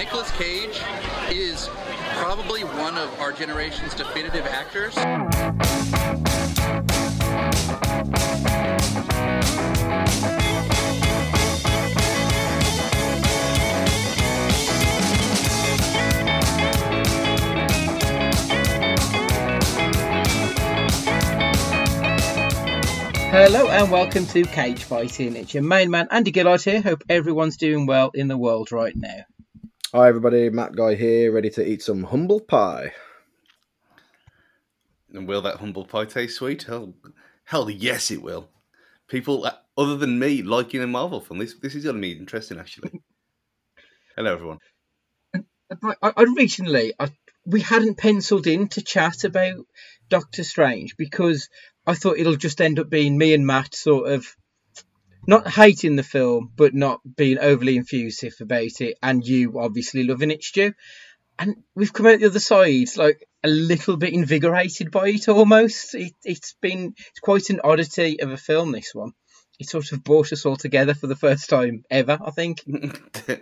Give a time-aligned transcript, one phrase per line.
[0.00, 0.80] Nicolas Cage
[1.30, 1.68] is
[2.14, 4.94] probably one of our generation's definitive actors.
[23.28, 25.36] Hello and welcome to Cage Fighting.
[25.36, 26.80] It's your main man Andy Gillard here.
[26.80, 29.26] Hope everyone's doing well in the world right now.
[29.92, 32.92] Hi everybody, Matt Guy here, ready to eat some humble pie.
[35.12, 36.62] And will that humble pie taste sweet?
[36.62, 36.94] Hell,
[37.42, 38.48] hell yes, it will.
[39.08, 41.40] People uh, other than me liking a Marvel film.
[41.40, 43.00] This this is going to be interesting, actually.
[44.16, 44.58] Hello, everyone.
[45.34, 47.08] I, I recently, I,
[47.44, 49.66] we hadn't penciled in to chat about
[50.08, 51.48] Doctor Strange because
[51.84, 54.36] I thought it'll just end up being me and Matt sort of
[55.30, 60.32] not hating the film, but not being overly effusive about it, and you obviously loving
[60.32, 60.74] it, Stu.
[61.38, 65.94] And we've come out the other side like a little bit invigorated by it almost.
[65.94, 69.12] It, it's been it's quite an oddity of a film, this one.
[69.60, 72.64] It sort of brought us all together for the first time ever, I think.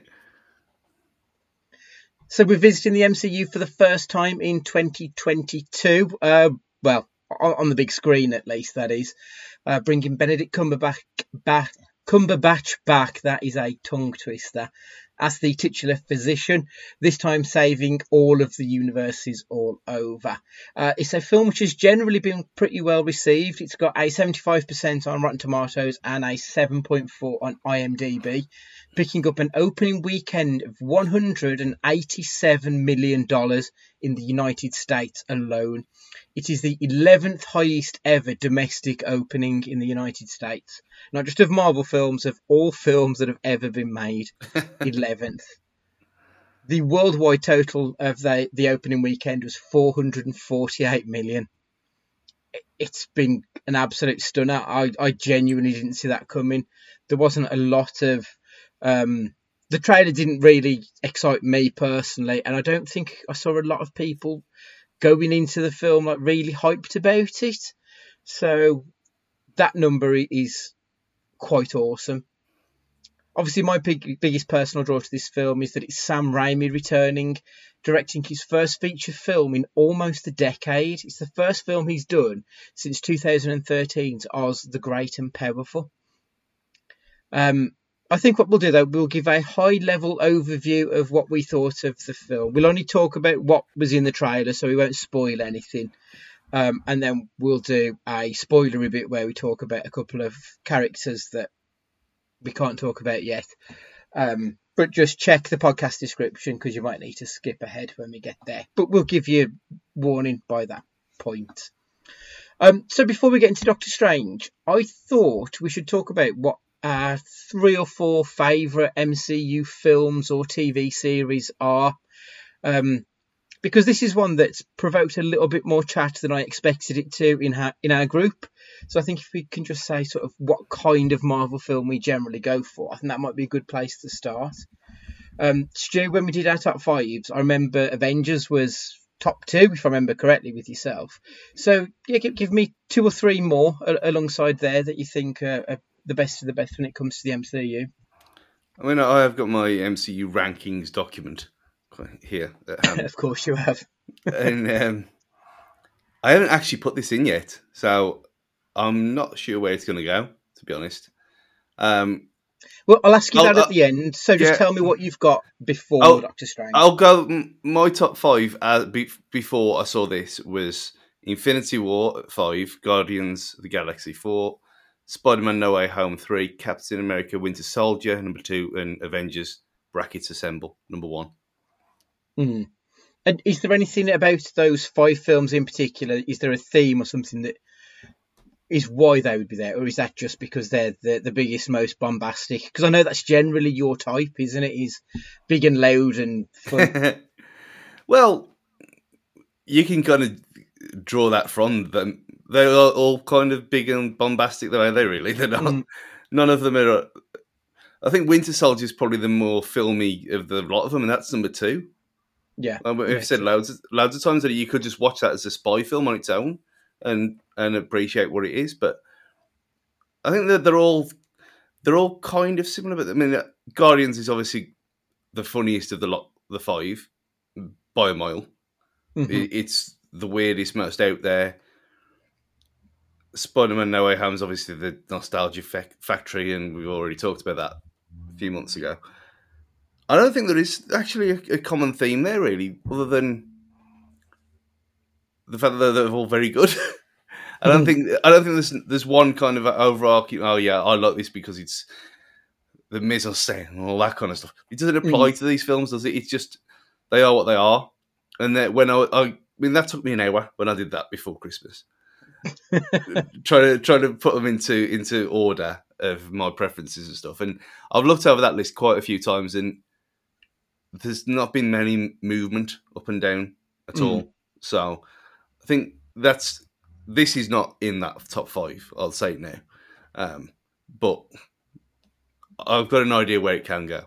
[2.29, 6.19] so we're visiting the MCU for the first time in 2022.
[6.21, 6.51] Uh,
[6.83, 9.15] well, on the big screen at least, that is.
[9.69, 10.97] Uh, bringing Benedict Cumberbatch
[11.35, 11.71] back,
[12.07, 14.71] Cumberbatch back, that is a tongue twister,
[15.21, 16.69] as the titular physician,
[17.03, 20.39] this time saving all of the universes all over.
[20.75, 23.61] Uh, it's a film which has generally been pretty well received.
[23.61, 28.47] It's got a 75% on Rotten Tomatoes and a 7.4 on IMDb,
[28.99, 33.27] picking up an opening weekend of $187 million
[34.03, 35.85] in the United States alone.
[36.35, 40.83] It is the 11th highest ever domestic opening in the United States.
[41.13, 44.27] Not just of Marvel films, of all films that have ever been made.
[44.81, 45.45] 11th.
[46.67, 51.47] The worldwide total of the, the opening weekend was 448 million.
[52.81, 54.61] It's been an absolute stunner.
[54.67, 56.67] I, I genuinely didn't see that coming.
[57.09, 58.27] There wasn't a lot of.
[58.81, 59.35] Um,
[59.71, 63.81] the trailer didn't really excite me personally, and I don't think I saw a lot
[63.81, 64.43] of people
[65.01, 67.73] going into the film like really hyped about it.
[68.25, 68.85] So
[69.57, 70.75] that number is
[71.39, 72.25] quite awesome.
[73.37, 77.37] Obviously, my big, biggest personal draw to this film is that it's Sam Raimi returning,
[77.85, 81.05] directing his first feature film in almost a decade.
[81.05, 82.45] It's the first film he's done
[82.75, 85.91] since 2013's Oz the Great and Powerful.
[87.31, 87.73] Um,
[88.11, 91.43] I think what we'll do though, we'll give a high level overview of what we
[91.43, 92.55] thought of the film.
[92.55, 95.93] We'll only talk about what was in the trailer, so we won't spoil anything.
[96.51, 100.35] Um, and then we'll do a spoilery bit where we talk about a couple of
[100.65, 101.51] characters that
[102.43, 103.47] we can't talk about yet.
[104.15, 108.13] Um, but just check the podcast description because you might need to skip ahead when
[108.13, 108.67] we get there.
[108.75, 109.53] But we'll give you
[109.95, 110.85] warning by that
[111.19, 111.71] point.
[112.61, 116.57] Um, so before we get into Doctor Strange, I thought we should talk about what
[116.83, 117.17] uh,
[117.51, 121.95] three or four favourite MCU films or TV series are.
[122.63, 123.05] Um,
[123.61, 127.13] because this is one that's provoked a little bit more chat than I expected it
[127.15, 128.47] to in our, in our group.
[128.87, 131.89] So I think if we can just say sort of what kind of Marvel film
[131.89, 134.55] we generally go for, I think that might be a good place to start.
[135.41, 139.85] Um, Stu, when we did our top fives, I remember Avengers was top two, if
[139.85, 141.21] I remember correctly, with yourself.
[141.57, 145.65] So yeah, give, give me two or three more alongside there that you think are,
[145.69, 147.85] are the best of the best when it comes to the MCU.
[148.81, 151.49] I mean, I have got my MCU rankings document
[152.23, 152.53] here.
[152.67, 153.85] of course, you have.
[154.25, 155.05] and um,
[156.23, 158.23] I haven't actually put this in yet, so
[158.75, 160.29] I'm not sure where it's going to go.
[160.57, 161.11] To be honest.
[161.77, 162.29] Um,
[162.87, 164.17] well, I'll ask you I'll, that at the end.
[164.17, 166.73] So just yeah, tell me what you've got before I'll, Doctor Strange.
[166.75, 167.45] I'll go.
[167.63, 170.93] My top five uh, be, before I saw this was
[171.23, 174.59] Infinity War five, Guardians of the Galaxy four,
[175.09, 180.29] Spider Man No Way Home three, Captain America Winter Soldier number two, and Avengers brackets
[180.29, 181.31] assemble number one.
[182.39, 182.67] Mm.
[183.25, 186.21] And is there anything about those five films in particular?
[186.29, 187.57] Is there a theme or something that
[188.69, 191.71] is why they would be there, or is that just because they're the, the biggest,
[191.71, 192.65] most bombastic?
[192.65, 194.73] Because I know that's generally your type, isn't it?
[194.73, 195.01] Is
[195.49, 197.23] big and loud and fun.
[198.07, 198.55] well,
[199.65, 202.27] you can kind of draw that from them.
[202.49, 205.05] They're all kind of big and bombastic, though, are they?
[205.05, 205.65] Really, they're not.
[205.65, 205.85] Mm.
[206.31, 207.07] None of them are.
[208.03, 211.11] I think Winter Soldier is probably the more filmy of the lot of them, and
[211.11, 211.89] that's number two.
[212.57, 215.47] Yeah, um, we've said loads, loads of times that you could just watch that as
[215.47, 216.59] a spy film on its own
[217.03, 218.75] and and appreciate what it is.
[218.75, 218.97] But
[220.25, 221.11] I think that they're all
[221.83, 222.97] they're all kind of similar.
[222.97, 223.41] But I mean,
[223.75, 224.75] Guardians is obviously
[225.35, 227.09] the funniest of the lot the five
[227.95, 228.47] by a mile.
[229.17, 229.31] Mhm.
[229.31, 231.61] It, it's the weirdest, most out there.
[233.35, 237.57] Spider-Man: No Way Home is obviously the nostalgia fac- factory, and we've already talked about
[237.57, 237.73] that
[238.35, 238.97] a few months ago.
[240.09, 243.49] I don't think there is actually a, a common theme there, really, other than
[245.47, 246.75] the fact that they're all very good.
[247.63, 250.43] I don't think I don't think there's there's one kind of overarching.
[250.43, 251.87] Oh yeah, I like this because it's
[252.91, 254.55] the mise en scène and all that kind of stuff.
[254.71, 255.39] It doesn't apply mm.
[255.39, 256.15] to these films, does it?
[256.15, 256.59] It's just
[257.11, 257.91] they are what they are.
[258.41, 260.93] And then when I, I, I mean, that took me an hour when I did
[260.93, 261.85] that before Christmas,
[263.45, 267.41] trying to try to put them into into order of my preferences and stuff.
[267.41, 269.79] And I've looked over that list quite a few times, and
[270.93, 273.55] there's not been many movement up and down
[273.89, 274.03] at Mm.
[274.03, 274.33] all.
[274.61, 275.05] So
[275.63, 276.65] I think that's
[277.07, 278.93] this is not in that top five.
[278.97, 279.55] I'll say it now,
[280.15, 280.51] um,
[281.01, 281.25] but
[282.67, 284.05] I've got an idea where it can go.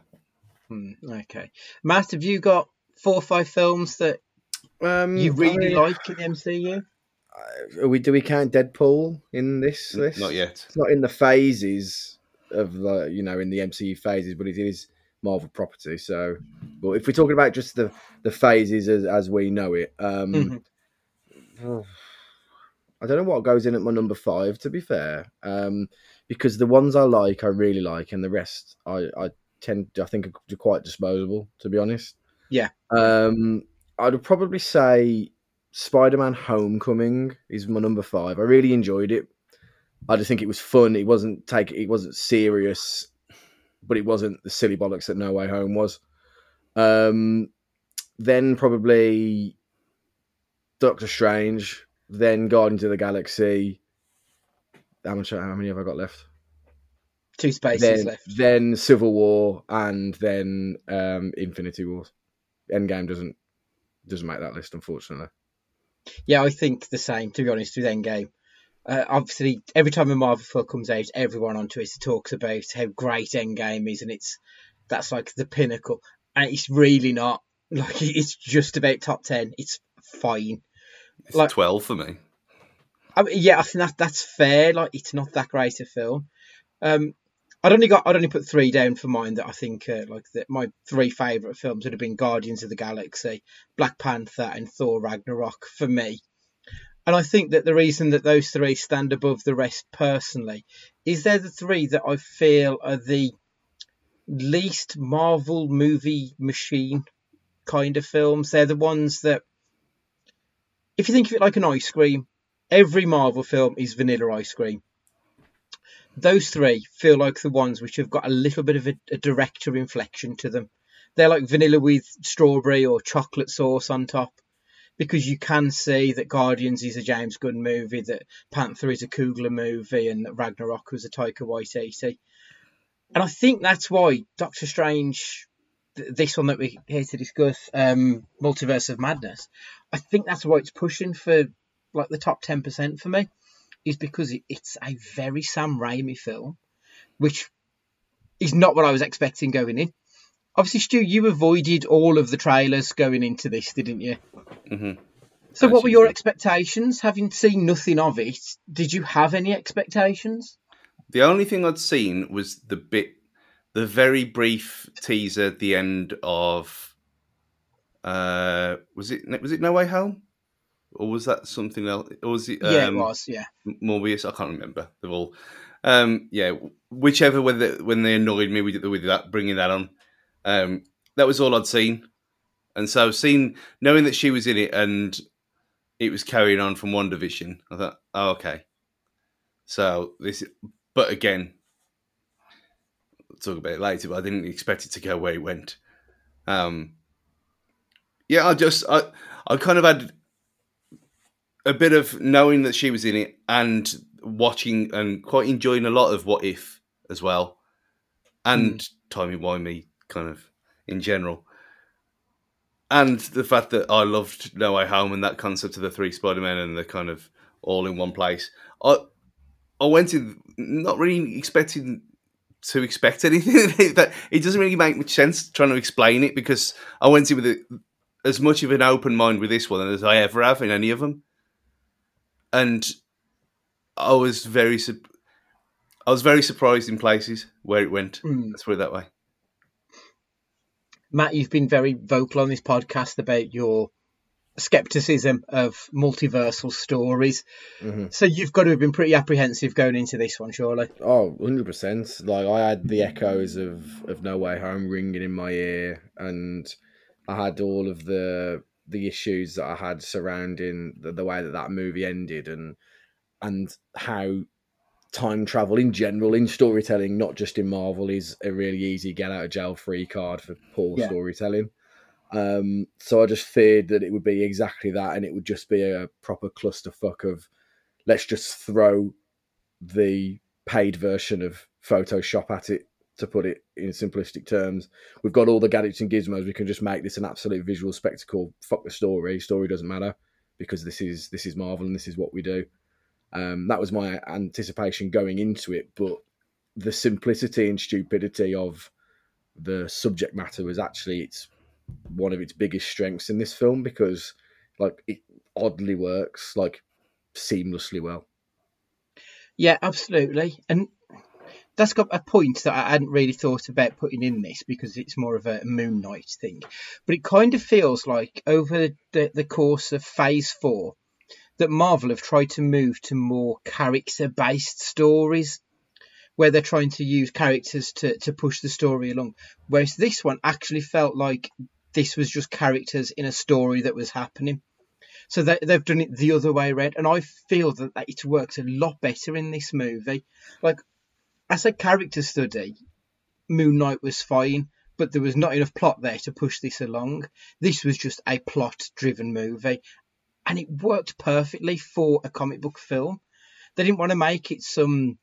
[0.69, 1.51] Hmm, okay,
[1.83, 2.69] Matt, have you got
[3.01, 4.19] four or five films that
[4.81, 6.81] Um, you I really mean, like in the MCU?
[7.81, 10.19] Are we do we count Deadpool in this list?
[10.19, 10.63] Not yet.
[10.67, 12.19] It's not in the phases
[12.51, 14.87] of the you know in the MCU phases, but it is
[15.23, 15.97] Marvel property.
[15.97, 16.35] So,
[16.81, 17.91] but if we're talking about just the
[18.23, 20.63] the phases as, as we know it, um, Mhm.
[21.63, 21.85] oh,
[23.01, 24.59] I don't know what goes in at my number five.
[24.59, 25.87] To be fair, um,
[26.27, 29.29] because the ones I like, I really like, and the rest, I I
[29.61, 31.47] tend I think are quite disposable.
[31.59, 32.15] To be honest,
[32.49, 32.69] Yeah.
[32.89, 33.63] Um,
[33.97, 35.31] I'd probably say
[35.71, 38.39] Spider-Man: Homecoming is my number five.
[38.39, 39.27] I really enjoyed it.
[40.09, 40.95] I just think it was fun.
[40.95, 41.71] It wasn't take.
[41.71, 43.07] It wasn't serious,
[43.83, 45.99] but it wasn't the silly bollocks that No Way Home was.
[46.75, 47.49] Um,
[48.17, 49.55] then probably
[50.79, 51.85] Doctor Strange.
[52.09, 53.79] Then Guardians of the Galaxy.
[55.05, 55.29] How much?
[55.29, 56.25] How many have I got left?
[57.37, 58.37] Two spaces then, left.
[58.37, 62.11] then Civil War, and then um, Infinity Wars.
[62.71, 63.35] Endgame doesn't
[64.07, 65.27] doesn't make that list, unfortunately.
[66.25, 67.31] Yeah, I think the same.
[67.31, 68.29] To be honest, with Endgame.
[68.85, 72.85] Uh, obviously, every time a Marvel film comes out, everyone on Twitter talks about how
[72.87, 74.39] great Endgame is, and it's
[74.87, 76.01] that's like the pinnacle,
[76.35, 77.41] and it's really not.
[77.73, 79.53] Like it's just about top ten.
[79.57, 80.61] It's fine.
[81.25, 82.17] It's Like- twelve for me.
[83.15, 84.73] I mean, yeah, I think that that's fair.
[84.73, 86.27] Like it's not that great a film.
[86.81, 87.13] Um,
[87.63, 90.25] I'd only got I'd only put three down for mine that I think uh, like
[90.49, 93.43] my three favourite films would have been Guardians of the Galaxy,
[93.77, 96.19] Black Panther, and Thor Ragnarok for me.
[97.05, 100.65] And I think that the reason that those three stand above the rest personally
[101.05, 103.31] is they're the three that I feel are the
[104.27, 107.03] least Marvel movie machine
[107.65, 108.51] kind of films.
[108.51, 109.41] They're the ones that,
[110.97, 112.27] if you think of it like an ice cream,
[112.69, 114.81] every Marvel film is vanilla ice cream.
[116.17, 119.17] Those three feel like the ones which have got a little bit of a, a
[119.17, 120.69] director inflection to them.
[121.15, 124.33] They're like vanilla with strawberry or chocolate sauce on top.
[124.97, 129.07] Because you can see that Guardians is a James Gunn movie, that Panther is a
[129.07, 132.19] Coogler movie, and that Ragnarok was a Taika Waititi.
[133.15, 135.47] And I think that's why Doctor Strange,
[135.95, 139.47] th- this one that we're here to discuss, um, Multiverse of Madness,
[139.91, 141.45] I think that's why it's pushing for
[141.93, 143.27] like the top ten percent for me,
[143.85, 146.57] is because it's a very Sam Raimi film,
[147.17, 147.49] which
[148.39, 149.93] is not what I was expecting going in.
[150.55, 154.17] Obviously, Stu, you avoided all of the trailers going into this, didn't you?
[154.69, 155.01] Mm-hmm.
[155.53, 157.01] So, As what were your expectations?
[157.01, 158.39] Having seen nothing of it,
[158.71, 160.57] did you have any expectations?
[161.09, 163.13] The only thing I'd seen was the bit,
[163.73, 166.95] the very brief teaser at the end of.
[168.03, 170.23] Uh, was it was it No Way Home,
[170.93, 172.09] or was that something else?
[172.23, 172.59] Or was it?
[172.61, 173.25] yeah, it um, was.
[173.27, 173.45] Yeah.
[173.81, 174.27] Morbius.
[174.27, 174.89] I can't remember.
[175.01, 175.33] They're all,
[175.83, 176.53] um, yeah,
[176.89, 177.41] whichever.
[177.41, 179.89] When they, when they annoyed me with with that, bringing that on,
[180.45, 180.83] um,
[181.15, 182.07] that was all I'd seen,
[182.75, 185.19] and so seeing knowing that she was in it and
[185.99, 188.63] it was carrying on from WandaVision, I thought, oh, okay.
[189.65, 190.43] So this,
[190.93, 191.53] but again,
[193.29, 194.09] we'll talk about it later.
[194.09, 195.77] But I didn't expect it to go where it went.
[196.47, 196.93] Um,
[198.27, 199.03] yeah, I just I
[199.47, 200.11] I kind of had
[201.65, 205.89] a bit of knowing that she was in it and watching and quite enjoying a
[205.89, 207.57] lot of What If as well,
[208.45, 209.09] and hmm.
[209.09, 210.49] Timey Wimey kind of
[210.87, 211.45] in general,
[212.89, 216.11] and the fact that I loved No Way Home and that concept of the three
[216.11, 217.29] Spider Men and the kind of
[217.61, 218.51] all in one place.
[218.83, 218.97] I
[219.79, 222.01] I went in not really expecting
[222.63, 223.53] to expect anything
[223.95, 224.11] that.
[224.29, 227.45] It doesn't really make much sense trying to explain it because I went in with
[227.45, 227.59] it
[228.23, 230.91] as much of an open mind with this one as I ever have in any
[230.91, 231.23] of them,
[232.53, 232.85] and
[233.97, 235.07] I was very sup-
[236.05, 238.21] I was very surprised in places where it went.
[238.23, 238.51] Mm.
[238.51, 239.03] Let's put it that way.
[241.11, 243.89] Matt, you've been very vocal on this podcast about your
[244.57, 247.43] skepticism of multiversal stories.
[247.81, 248.07] Mm-hmm.
[248.11, 250.87] So you've got to have been pretty apprehensive going into this one, surely.
[251.01, 252.25] Oh, 100%.
[252.25, 256.67] Like, I had the echoes of, of No Way Home ringing in my ear, and
[257.27, 261.53] I had all of the the issues that I had surrounding the, the way that
[261.53, 262.75] that movie ended and
[263.41, 264.41] and how
[265.11, 269.31] time travel in general in storytelling, not just in Marvel, is a really easy get
[269.31, 271.07] out of jail free card for poor Yeah.
[271.07, 271.69] storytelling.
[272.33, 275.67] Um, so I just feared that it would be exactly that, and it would just
[275.67, 277.47] be a proper clusterfuck of
[278.07, 279.13] let's just throw
[279.81, 282.87] the paid version of Photoshop at it,
[283.21, 284.89] to put it in simplistic terms.
[285.23, 286.45] We've got all the gadgets and gizmos.
[286.45, 288.53] We can just make this an absolute visual spectacle.
[288.61, 289.39] Fuck the story.
[289.39, 290.13] Story doesn't matter
[290.57, 292.65] because this is this is Marvel and this is what we do.
[293.33, 296.17] Um, that was my anticipation going into it, but
[296.75, 298.91] the simplicity and stupidity of
[299.55, 301.47] the subject matter was actually its
[302.15, 304.33] one of its biggest strengths in this film because
[304.79, 305.19] like it
[305.55, 306.81] oddly works like
[307.35, 308.27] seamlessly well.
[309.57, 310.57] Yeah, absolutely.
[310.69, 310.87] And
[311.75, 315.17] that's got a point that I hadn't really thought about putting in this because it's
[315.17, 316.61] more of a Moon Knight thing.
[317.05, 320.93] But it kind of feels like over the, the course of Phase 4
[321.57, 325.59] that Marvel have tried to move to more character based stories
[326.35, 329.35] where they're trying to use characters to, to push the story along.
[329.67, 331.49] Whereas this one actually felt like
[331.93, 334.61] this was just characters in a story that was happening.
[335.27, 338.25] So they, they've done it the other way around, and I feel that that it
[338.25, 340.25] works a lot better in this movie.
[340.61, 340.77] Like
[341.51, 342.77] as a character study,
[343.49, 347.27] Moon Knight was fine, but there was not enough plot there to push this along.
[347.59, 349.81] This was just a plot-driven movie,
[350.45, 353.19] and it worked perfectly for a comic book film.
[353.75, 355.19] They didn't want to make it some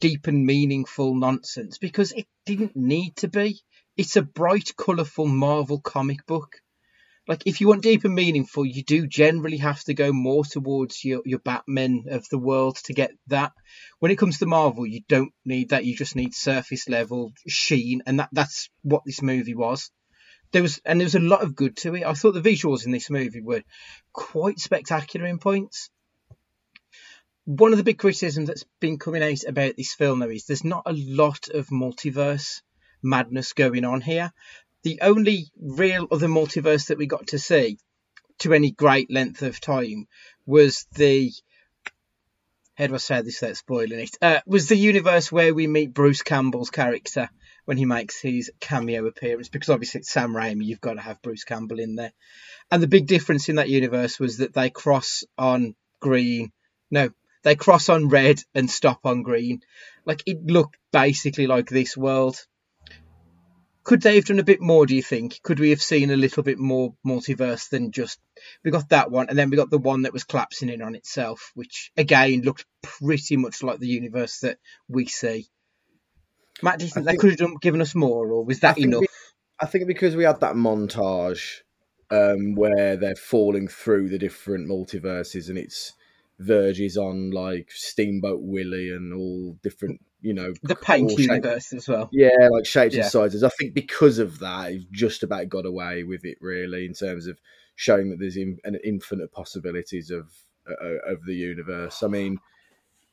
[0.00, 3.60] deep and meaningful nonsense because it didn't need to be.
[3.96, 6.56] It's a bright, colourful Marvel comic book.
[7.30, 11.04] Like, if you want deep and meaningful, you do generally have to go more towards
[11.04, 13.52] your, your Batman of the world to get that.
[14.00, 15.84] When it comes to Marvel, you don't need that.
[15.84, 19.92] You just need surface level sheen, and that, that's what this movie was.
[20.50, 22.04] There was, and there was a lot of good to it.
[22.04, 23.62] I thought the visuals in this movie were
[24.12, 25.88] quite spectacular in points
[27.44, 30.62] one of the big criticisms that's been coming out about this film though is there's
[30.62, 32.60] not a lot of multiverse
[33.02, 34.32] madness going on here.
[34.82, 37.78] The only real other multiverse that we got to see
[38.38, 40.06] to any great length of time
[40.46, 41.32] was the
[42.80, 44.16] how do I say this without spoiling it?
[44.22, 47.28] Uh, was the universe where we meet Bruce Campbell's character
[47.66, 51.20] when he makes his cameo appearance because obviously it's Sam Raimi, you've got to have
[51.20, 52.12] Bruce Campbell in there.
[52.70, 56.52] And the big difference in that universe was that they cross on green.
[56.90, 57.10] No,
[57.42, 59.60] they cross on red and stop on green.
[60.06, 62.36] Like it looked basically like this world.
[63.82, 65.40] Could they have done a bit more, do you think?
[65.42, 68.18] Could we have seen a little bit more multiverse than just
[68.62, 70.94] we got that one and then we got the one that was collapsing in on
[70.94, 74.58] itself, which again looked pretty much like the universe that
[74.88, 75.46] we see.
[76.62, 78.60] Matt, do you think, I they think- could have done, given us more, or was
[78.60, 79.00] that I enough?
[79.00, 79.06] we-
[79.58, 81.60] I think because we had that montage
[82.10, 85.92] um, where they're falling through the different multiverses and it's
[86.38, 92.08] verges on like Steamboat Willie and all different, you know, the paint universe as well.
[92.12, 93.02] Yeah, like shapes Yeah.
[93.02, 93.42] and sizes.
[93.42, 97.26] I think because of that, he's just about got away with it, really, in terms
[97.26, 97.40] of
[97.74, 100.30] showing that there's in, an infinite possibilities of
[100.68, 102.02] uh, of the universe.
[102.02, 102.38] I mean,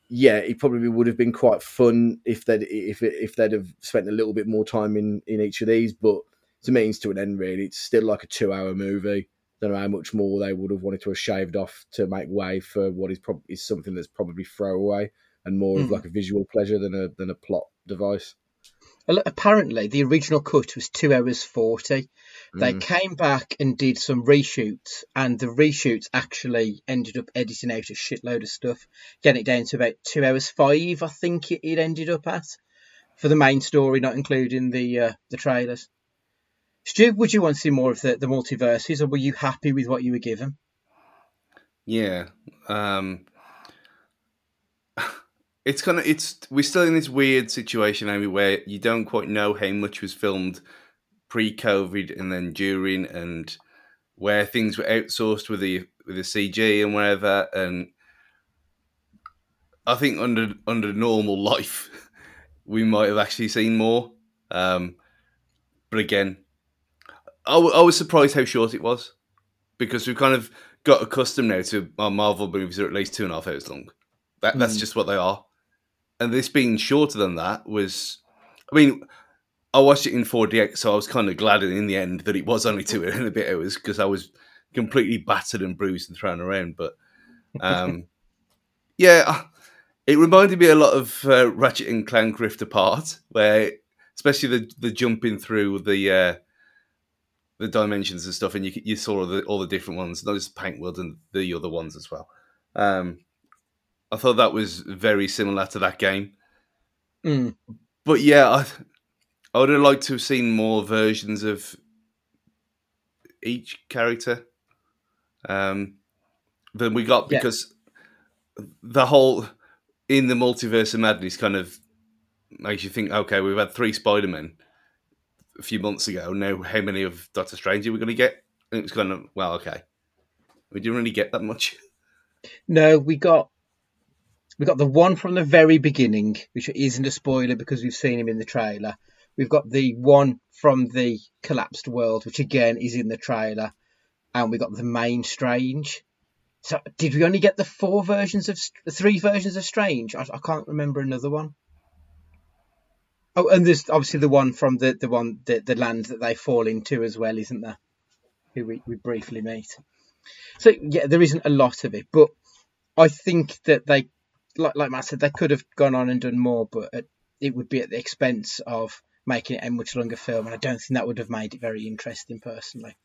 [0.10, 4.08] yeah, it probably would have been quite fun if they'd if if they'd have spent
[4.08, 6.20] a little bit more time in in each of these, but
[6.60, 7.40] it's a means to an end.
[7.40, 9.30] Really, it's still like a two hour movie.
[9.60, 12.28] Don't know how much more they would have wanted to have shaved off to make
[12.30, 15.10] way for what is probably is something that's probably throwaway
[15.48, 15.92] and more of Mhm.
[15.92, 18.36] like a visual pleasure than a than a plot device.
[19.08, 22.10] Apparently, the original cut was two hours forty.
[22.54, 22.82] They Mm.
[22.82, 27.94] came back and did some reshoots, and the reshoots actually ended up editing out a
[27.94, 28.86] shitload of stuff,
[29.24, 31.01] getting it down to about two hours five.
[31.01, 32.46] I think it, it ended up at
[33.16, 35.88] for the main story, not including the uh, the trailers.
[36.84, 39.72] Stu, would you want to see more of the, the multiverses, or were you happy
[39.72, 40.58] with what you were given?
[41.86, 42.27] Yeah.
[42.68, 43.25] Um,
[45.67, 49.27] it's kind of it's we're still in this weird situation, Amy, where you don't quite
[49.27, 50.62] know how much was filmed
[51.29, 53.57] pre-COVID and then during, and
[54.15, 57.47] where things were outsourced with the with the CG and wherever.
[57.53, 57.89] And
[59.86, 61.89] I think under under normal life,
[62.65, 64.12] we might have actually seen more.
[64.51, 64.95] Um,
[65.89, 66.38] but again,
[67.45, 69.13] I, w- I was surprised how short it was
[69.77, 70.50] because we've kind of
[70.86, 73.69] got accustomed now to our Marvel movies are at least two and a half hours
[73.69, 73.89] long.
[74.41, 74.79] That that's Mm.
[74.79, 75.43] just what they are.
[76.19, 78.19] And this being shorter than that was,
[78.71, 79.03] I mean,
[79.74, 82.36] I watched it in 4DX, so I was kind of glad in the end that
[82.36, 84.31] it was only two and a bit hours because I was
[84.74, 86.75] completely battered and bruised and thrown around.
[86.75, 86.93] But
[87.59, 88.05] um,
[88.97, 89.43] yeah, uh,
[90.05, 93.71] it reminded me a lot of uh, Ratchet and Clank Rift Apart, where
[94.15, 96.36] especially the the jumping through the uh,
[97.59, 100.36] the dimensions and stuff, and you you saw all the all the different ones, not
[100.36, 102.29] just Paint World and the other ones as well.
[102.75, 103.19] Um,
[104.12, 106.34] I thought that was very similar to that game.
[107.26, 107.56] Mm.
[108.06, 108.66] But yeah, I,
[109.54, 111.76] I would have liked to have seen more versions of
[113.44, 114.46] each character
[115.48, 115.96] um,
[116.74, 117.40] than we got Yeah.
[117.40, 117.74] because
[118.82, 119.46] the whole
[120.10, 121.78] in the multiverse of madness kind of
[122.60, 123.12] makes you think.
[123.12, 124.54] Okay, we've had three Spider Men
[125.60, 126.34] a few months ago.
[126.34, 128.44] Now, how many of Doctor Strange are we going to get?
[128.72, 129.82] And it was kind of well, okay.
[130.72, 131.76] We didn't really get that much.
[132.68, 133.50] No, we got
[134.60, 138.20] we got the one from the very beginning, which isn't a spoiler because we've seen
[138.20, 138.96] him in the trailer.
[139.38, 143.72] We've got the one from the collapsed world, which again is in the trailer,
[144.34, 146.04] and we got the main Strange.
[146.62, 148.60] So, did we only get the four versions of
[148.92, 150.16] three versions of Strange?
[150.16, 151.54] I, I can't remember another one.
[153.36, 156.34] Oh, and there's obviously the one from the the one the, the land that they
[156.34, 157.78] fall into as well, isn't there?
[158.56, 159.78] Who we, we briefly meet.
[160.58, 162.30] So yeah, there isn't a lot of it, but
[162.98, 164.10] I think that they,
[164.58, 167.10] like like Matt said, they could have gone on and done more, but it,
[167.40, 170.58] it would be at the expense of making it a much longer film, and I
[170.58, 172.96] don't think that would have made it very interesting personally.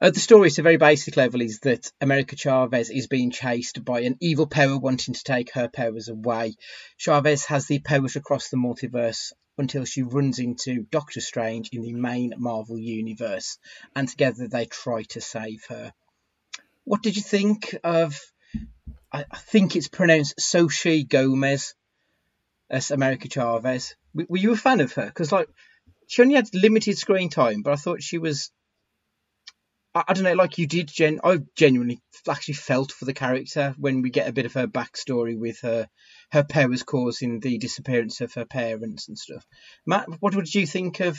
[0.00, 3.84] Uh, the story, at a very basic level, is that America Chavez is being chased
[3.84, 6.56] by an evil power wanting to take her powers away.
[6.96, 11.92] Chavez has the powers across the multiverse until she runs into Doctor Strange in the
[11.92, 13.58] main Marvel universe,
[13.94, 15.92] and together they try to save her.
[16.84, 18.18] What did you think of?
[19.12, 21.74] I, I think it's pronounced Sochi Gomez
[22.70, 23.94] as America Chavez.
[24.14, 25.06] W- were you a fan of her?
[25.06, 25.48] Because like
[26.08, 28.50] she only had limited screen time, but I thought she was.
[29.94, 31.20] I, I don't know, like you did, Jen.
[31.22, 35.38] I genuinely actually felt for the character when we get a bit of her backstory
[35.38, 35.88] with her
[36.30, 39.46] her powers causing the disappearance of her parents and stuff.
[39.86, 41.18] Matt, what did you think of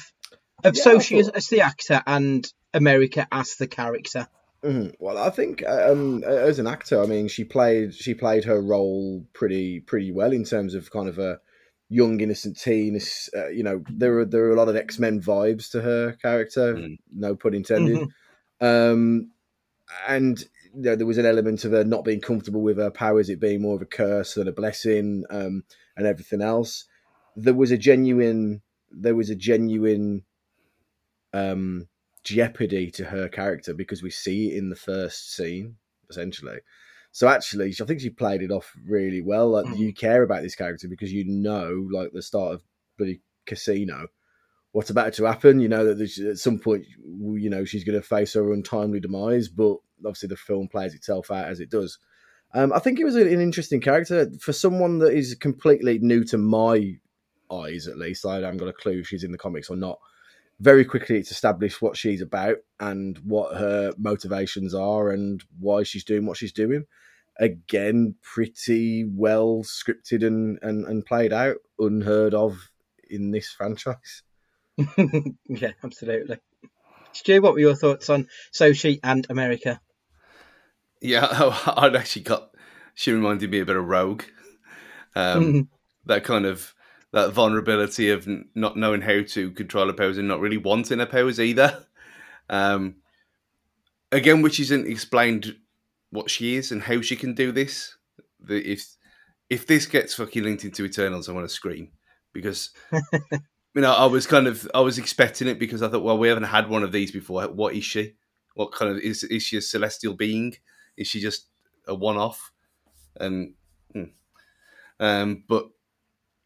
[0.63, 4.27] of Yeah, Sochi as, as the actor and America as the character?
[4.63, 4.95] Mhm.
[4.99, 9.25] Well, I think um, as an actor, I mean, she played she played her role
[9.33, 11.39] pretty pretty well in terms of kind of a
[11.89, 12.97] young innocent teen.
[13.35, 16.13] Uh, you know, there are there are a lot of X Men vibes to her
[16.13, 16.97] character, Mm.
[17.13, 17.97] no pun intended.
[18.61, 18.91] Mhm.
[18.91, 19.31] Um,
[20.07, 20.39] and
[20.73, 23.39] you know, there was an element of her not being comfortable with her powers, it
[23.41, 25.63] being more of a curse than a blessing, um,
[25.97, 26.85] and everything else.
[27.35, 30.23] There was a genuine, there was a genuine
[31.33, 31.87] um,
[32.23, 35.75] jeopardy to her character because we see it in the first scene,
[36.09, 36.59] essentially.
[37.11, 39.49] So actually, I think she played it off really well.
[39.49, 39.77] Like Mm.
[39.77, 42.63] you care about this character because you know, like the start of
[42.97, 44.07] bloody Casino,
[44.71, 45.59] what's about to happen.
[45.59, 49.47] You know that at some point, you know she's going to face her untimely demise.
[49.47, 51.99] But obviously, the film plays itself out as it does.
[52.55, 56.37] Um, I think it was an interesting character for someone that is completely new to
[56.37, 56.97] my
[57.51, 58.25] eyes, at least.
[58.25, 59.99] I haven't got a clue if she's in the comics or not.
[60.59, 66.03] Very quickly, it's established what she's about and what her motivations are and why she's
[66.03, 66.85] doing what she's doing.
[67.39, 72.69] Again, pretty well scripted and, and, and played out, unheard of
[73.09, 74.23] in this franchise.
[75.47, 76.37] yeah, absolutely.
[77.13, 79.79] Stu, what were your thoughts on Sochi and America?
[81.01, 81.27] Yeah,
[81.67, 82.49] I'd actually got.
[82.95, 84.23] She reminded me a bit of Rogue.
[85.15, 85.69] Um,
[86.07, 86.72] that kind of
[87.13, 90.99] that vulnerability of n- not knowing how to control her powers and not really wanting
[90.99, 91.85] her powers either.
[92.49, 92.95] Um,
[94.11, 95.55] again, which isn't explained
[96.09, 97.95] what she is and how she can do this.
[98.39, 98.85] The, if
[99.49, 101.91] if this gets fucking linked into Eternals, I want to scream
[102.33, 102.71] because
[103.13, 106.27] you know I was kind of I was expecting it because I thought, well, we
[106.27, 107.43] haven't had one of these before.
[107.43, 108.15] What is she?
[108.55, 110.55] What kind of is is she a celestial being?
[110.97, 111.47] Is she just
[111.87, 112.51] a one off?
[113.19, 113.53] And
[113.93, 114.03] hmm.
[114.99, 115.69] um, but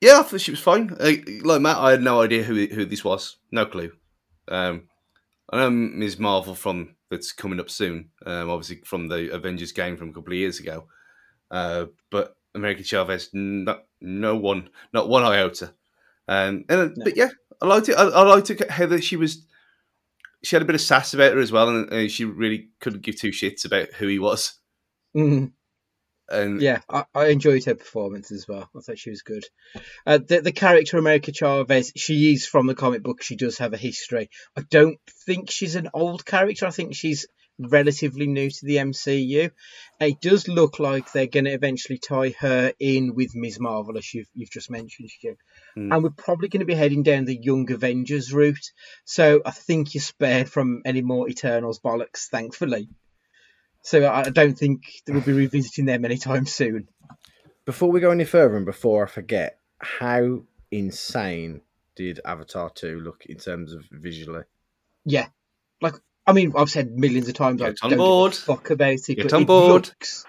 [0.02, 0.96] yeah, I thought she was fine.
[1.00, 1.12] Uh,
[1.44, 3.38] like Matt, I had no idea who who this was.
[3.52, 3.92] No clue.
[4.48, 4.88] Um,
[5.52, 6.20] I know Ms.
[6.20, 8.10] Marvel from that's coming up soon.
[8.26, 10.88] Um, obviously from the Avengers game from a couple of years ago.
[11.50, 15.74] Uh, but American Chavez, not no one, not one iota.
[16.28, 17.04] Um, and No.
[17.06, 17.30] but yeah,
[17.62, 17.96] I liked it.
[17.98, 19.46] I, I liked it how that she was.
[20.44, 23.02] She had a bit of sass about her as well, and uh, she really couldn't
[23.02, 24.54] give two shits about who he was.
[25.16, 25.54] Mhm.
[26.30, 28.70] And Yeah, I, I enjoyed her performance as well.
[28.76, 29.46] I thought she was good.
[30.06, 33.22] Uh, the the character America Chavez, she is from the comic book.
[33.22, 34.30] She does have a history.
[34.56, 36.66] I don't think she's an old character.
[36.66, 37.28] I think she's
[37.60, 39.52] relatively new to the MCU.
[40.00, 43.60] It does look like they're going to eventually tie her in with Ms.
[43.60, 45.36] Marvel, as you've, you've just mentioned, Stu.
[45.78, 45.94] Mm.
[45.94, 48.72] And we're probably going to be heading down the Young Avengers route.
[49.06, 52.90] So I think you're spared from any more Eternals bollocks, thankfully.
[53.88, 56.89] So I I don't think that we'll be revisiting them anytime soon.
[57.65, 61.62] Before we go any further, and before I forget, how insane
[61.95, 64.43] did Avatar 2 look in terms of visually?
[65.06, 65.28] Yeah.
[65.82, 65.95] Like,
[66.26, 68.32] I mean, I've said millions of times, I Get on don't board.
[68.34, 69.88] give a fuck about it, Get but on it board.
[69.88, 70.26] looks,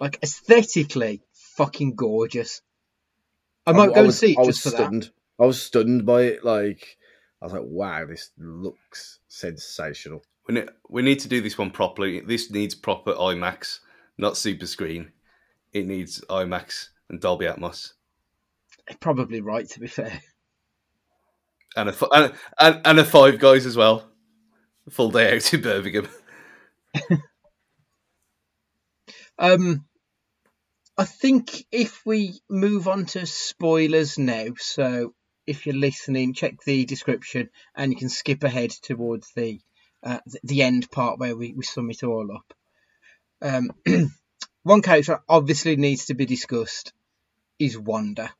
[0.00, 1.22] like, aesthetically
[1.56, 2.62] fucking gorgeous.
[3.66, 4.76] I I- might I go and was- see it I was just for that.
[4.76, 5.10] stunned.
[5.38, 6.44] I was stunned by it.
[6.44, 6.96] Like,
[7.42, 10.22] I was like, wow, this looks sensational.
[10.46, 12.20] We need, we need to do this one properly.
[12.20, 13.80] This needs proper IMAX,
[14.18, 15.12] not super screen.
[15.72, 17.92] It needs IMAX and Dolby Atmos.
[19.00, 20.20] Probably right, to be fair.
[21.76, 24.08] And a, and, and, and a five guys as well.
[24.90, 26.08] Full day out in Birmingham.
[29.38, 29.84] Um,
[30.96, 35.14] I think if we move on to spoilers now, so
[35.46, 39.60] if you're listening, check the description and you can skip ahead towards the
[40.04, 42.54] th- the end part where we, we sum it all up.
[43.42, 43.70] Um,
[44.62, 46.92] one character obviously needs to be discussed
[47.58, 48.30] is Wanda.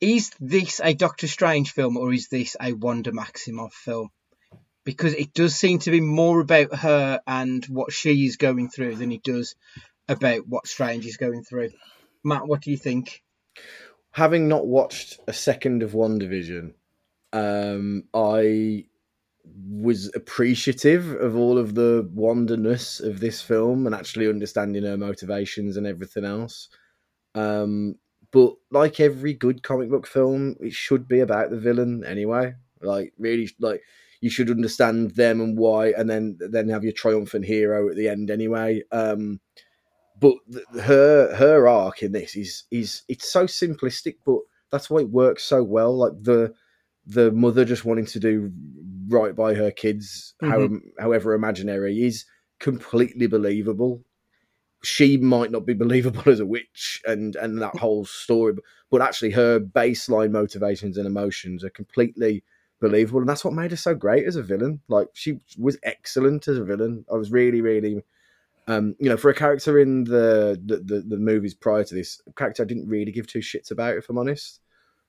[0.00, 4.10] Is this a Doctor Strange film or is this a Wanda Maximoff film?
[4.84, 8.96] Because it does seem to be more about her and what she is going through
[8.96, 9.56] than it does
[10.08, 11.70] about what Strange is going through.
[12.22, 13.22] Matt, what do you think?
[14.12, 16.74] Having not watched a second of WandaVision,
[17.32, 18.86] um, I
[19.54, 25.76] was appreciative of all of the wonderness of this film and actually understanding her motivations
[25.76, 26.68] and everything else.
[27.34, 27.96] Um,
[28.32, 32.54] but like every good comic book film, it should be about the villain anyway.
[32.82, 33.82] Like really, like
[34.20, 38.08] you should understand them and why, and then then have your triumphant hero at the
[38.08, 38.82] end anyway.
[38.92, 39.40] Um,
[40.18, 44.38] but th- her her arc in this is is it's so simplistic, but
[44.70, 45.96] that's why it works so well.
[45.96, 46.52] Like the
[47.06, 48.52] the mother just wanting to do
[49.08, 52.24] right by her kids, how, however imaginary, is
[52.58, 54.02] completely believable.
[54.82, 59.02] She might not be believable as a witch, and and that whole story, but, but
[59.02, 62.42] actually her baseline motivations and emotions are completely
[62.80, 64.80] believable, and that's what made her so great as a villain.
[64.88, 67.04] Like she was excellent as a villain.
[67.10, 68.02] I was really, really,
[68.68, 72.20] um, you know, for a character in the the, the the movies prior to this,
[72.26, 74.60] a character I didn't really give two shits about, if I'm honest.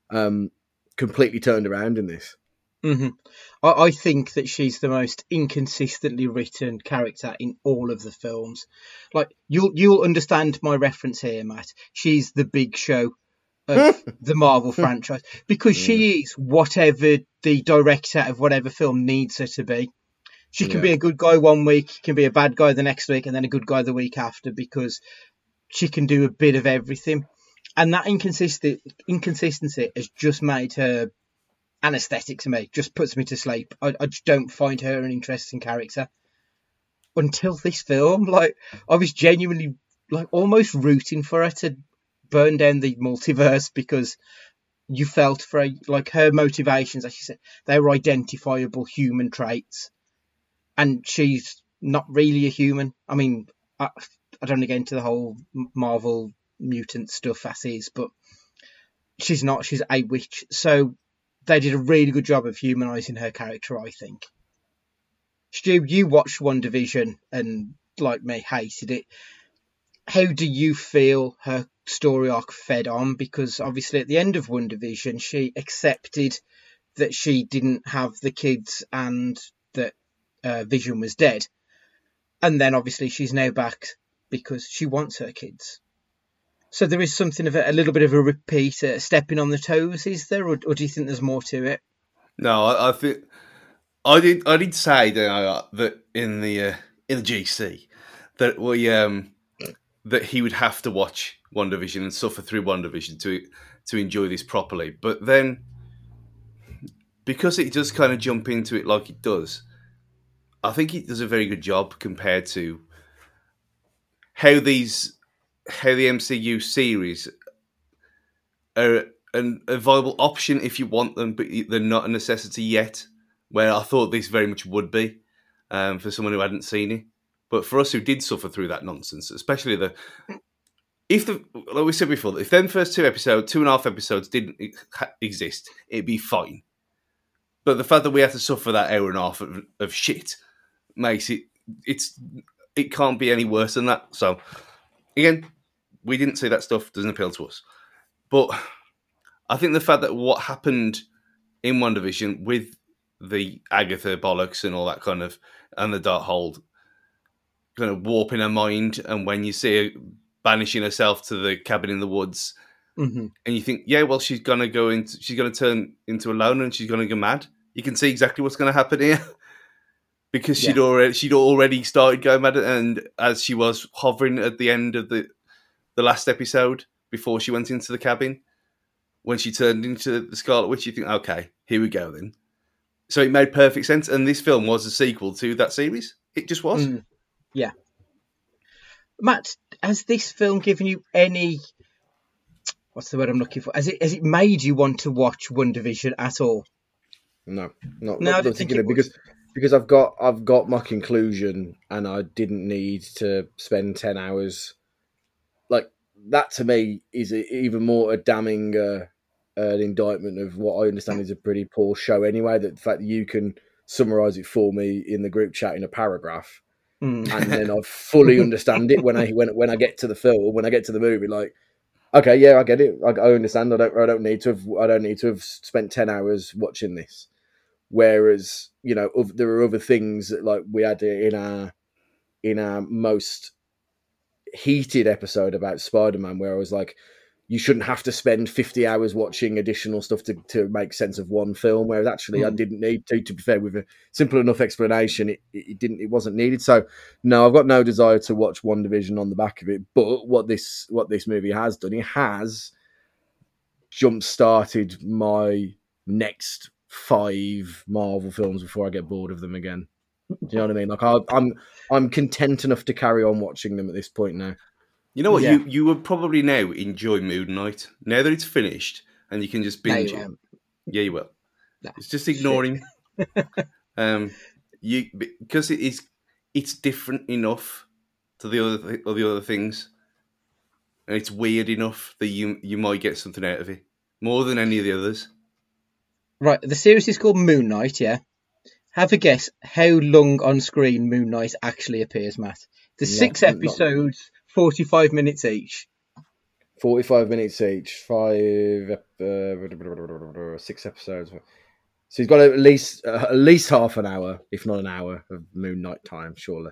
[0.09, 0.51] Um,
[0.95, 2.35] completely turned around in this.
[2.95, 3.09] Hmm
[3.61, 8.65] I, I think that she's the most inconsistently written character in all of the films.
[9.13, 11.67] Like you'll you'll understand my reference here, Matt.
[11.93, 13.11] She's the big show
[13.67, 19.47] of the Marvel franchise because she is whatever the director of whatever film needs her
[19.47, 19.89] to be.
[20.51, 20.83] She can Yeah.
[20.83, 23.35] be a good guy one week, can be a bad guy the next week, and
[23.35, 25.01] then a good guy the week after because
[25.69, 27.25] she can do a bit of everything.
[27.75, 31.11] And that inconsistent inconsistency has just made her
[31.83, 32.69] anesthetic to me.
[32.73, 33.73] Just puts me to sleep.
[33.81, 36.09] I, I just don't find her an interesting character
[37.15, 38.23] until this film.
[38.23, 38.55] Like
[38.89, 39.75] I was genuinely
[40.11, 41.77] like almost rooting for her to
[42.29, 44.17] burn down the multiverse because
[44.89, 49.91] you felt for like her motivations, as you said, they were identifiable human traits,
[50.77, 52.93] and she's not really a human.
[53.07, 53.47] I mean,
[53.79, 53.89] I,
[54.41, 55.35] I don't want to get into the whole
[55.75, 58.09] Marvel mutant stuff as is, but
[59.19, 59.65] she's not.
[59.65, 60.95] She's a witch, so
[61.47, 63.79] they did a really good job of humanizing her character.
[63.79, 64.25] I think.
[65.51, 69.05] Stu, you watched WandaVision and, like me, hated it.
[70.05, 73.15] How do you feel her story arc fed on?
[73.15, 76.37] Because obviously, at the end of WandaVision, she accepted
[76.97, 79.39] that she didn't have the kids and
[79.73, 79.93] that
[80.43, 81.47] uh, Vision was dead,
[82.41, 83.87] and then obviously she's now back
[84.29, 85.79] because she wants her kids.
[86.77, 89.49] So there is something of a, a little bit of a repeat, uh, stepping on
[89.49, 91.81] the toes, is there, or, or do you think there's more to it?
[92.37, 93.23] No, I, I think
[94.05, 94.47] I did.
[94.47, 96.73] I did say that, I, that in the uh,
[97.09, 97.87] in the GC
[98.37, 99.31] that we um
[100.05, 103.47] that he would have to watch WandaVision and suffer through WandaVision to
[103.87, 104.91] to enjoy this properly.
[104.91, 105.63] But then,
[107.25, 109.63] because it does kind of jump into it like it does,
[110.63, 112.81] I think it does a very good job compared to
[114.33, 115.16] how these
[115.69, 117.27] how the MCU series
[118.75, 123.05] are an, a viable option if you want them, but they're not a necessity yet.
[123.49, 125.19] Where I thought this very much would be
[125.71, 127.05] um, for someone who hadn't seen it,
[127.49, 129.93] but for us who did suffer through that nonsense, especially the
[131.09, 133.85] if the like we said before, if them first two episodes, two and a half
[133.85, 134.57] episodes didn't
[135.21, 136.63] exist, it'd be fine.
[137.63, 139.93] But the fact that we had to suffer that hour and a half of, of
[139.93, 140.35] shit
[140.95, 141.43] makes it
[141.85, 142.19] it's
[142.75, 144.07] it can't be any worse than that.
[144.11, 144.39] So
[145.15, 145.45] again,
[146.07, 146.91] we didn't see that stuff.
[146.93, 147.61] Doesn't appeal to us.
[148.31, 148.49] But
[149.49, 151.01] I think the fact that what happened
[151.61, 152.75] in WandaVision with
[153.21, 155.37] the Agatha bollocks and all that kind of
[155.77, 156.61] and the Darkhold
[157.77, 159.99] kind of warping her mind, and when you see her
[160.43, 162.53] banishing herself to the cabin in the woods,
[162.95, 166.33] hmm and you think, yeah, well, she's gonna go into, she's gonna turn into a
[166.33, 167.45] loner, and she's gonna go mad.
[167.73, 169.21] You can see exactly what's gonna happen here.
[170.33, 170.83] Because she'd Yeah.
[170.83, 175.07] already she'd already started going mad, and as she was hovering at the end of
[175.07, 175.29] the
[175.97, 178.39] the last episode before she went into the cabin,
[179.23, 182.33] when she turned into the Scarlet Witch, you think, okay, here we go then.
[183.09, 186.15] So it made perfect sense, and this film was a sequel to that series.
[186.35, 186.85] It just was.
[186.85, 187.03] Mm.
[187.53, 187.71] Yeah.
[189.19, 191.59] Matt, has this film given you any?
[192.93, 193.71] What's the word I'm looking for?
[193.73, 196.65] Has it has it made you want to watch WandaVision at all?
[197.45, 199.17] No, not, No, I not, didn't not think it of because
[199.53, 204.75] because I've got I've got my conclusion and I didn't need to spend ten hours.
[205.69, 205.89] Like
[206.29, 209.05] that to me is a, even more a damning uh,
[209.55, 212.59] an indictment of what I understand is a pretty poor show anyway.
[212.59, 215.83] That the fact that you can summarize it for me in the group chat in
[215.83, 216.61] a paragraph
[217.01, 217.31] Mm.
[217.31, 220.51] and then I fully understand it when I when when I get to the film
[220.55, 221.53] when I get to the movie like
[222.11, 224.63] okay yeah I get it I, I understand I don't I don't need to have
[224.81, 227.27] I don't need to have spent 10 hours watching this
[227.89, 231.73] whereas you know there are other things that like we had in our
[232.41, 233.51] in our most
[234.53, 236.95] heated episode about Spider-Man where I was like
[237.49, 241.29] you shouldn't have to spend 50 hours watching additional stuff to, to make sense of
[241.29, 242.55] one film whereas actually I Mm.
[242.57, 246.01] didn't need to to be fair with a simple enough explanation it, it it didn't
[246.01, 246.85] it wasn't needed so
[247.23, 250.47] no I've got no desire to watch WandaVision on the back of it but what
[250.47, 252.71] this what this movie has done it has
[253.89, 255.73] jump started my
[256.05, 259.87] next five Marvel films before I get bored of them again
[260.29, 261.53] do you know what I mean like I, I'm
[261.91, 264.55] I'm content enough to carry on watching them at this point now
[265.13, 265.41] You know what?
[265.43, 265.53] Yeah.
[265.53, 269.63] You you would probably now enjoy Moon Knight now that it's finished and you can
[269.63, 270.19] just No, binge you it.
[270.21, 270.39] won't.
[270.85, 271.29] Yeah, you will.
[271.83, 271.91] No.
[271.97, 272.81] It's just ignoring.
[273.97, 274.31] um,
[274.81, 276.05] you because it is
[276.53, 277.87] it's different enough
[278.39, 279.89] to the other th- or the other things,
[281.07, 283.83] and it's weird enough that you you might get something out of it
[284.21, 285.27] more than any of the others.
[286.39, 287.99] Right, the series is called Moon Knight.
[287.99, 288.19] Yeah.
[288.97, 292.57] Have a guess how long on screen Moon Knight actually appears, Matt.
[292.97, 295.87] There's Not- six not- episodes, 45 minutes each.
[296.81, 298.89] 45 minutes each, five,
[299.21, 301.29] uh, six episodes.
[302.09, 305.23] So he's got at least uh, at least half an hour, if not an hour,
[305.29, 306.71] of Moon Knight time, surely.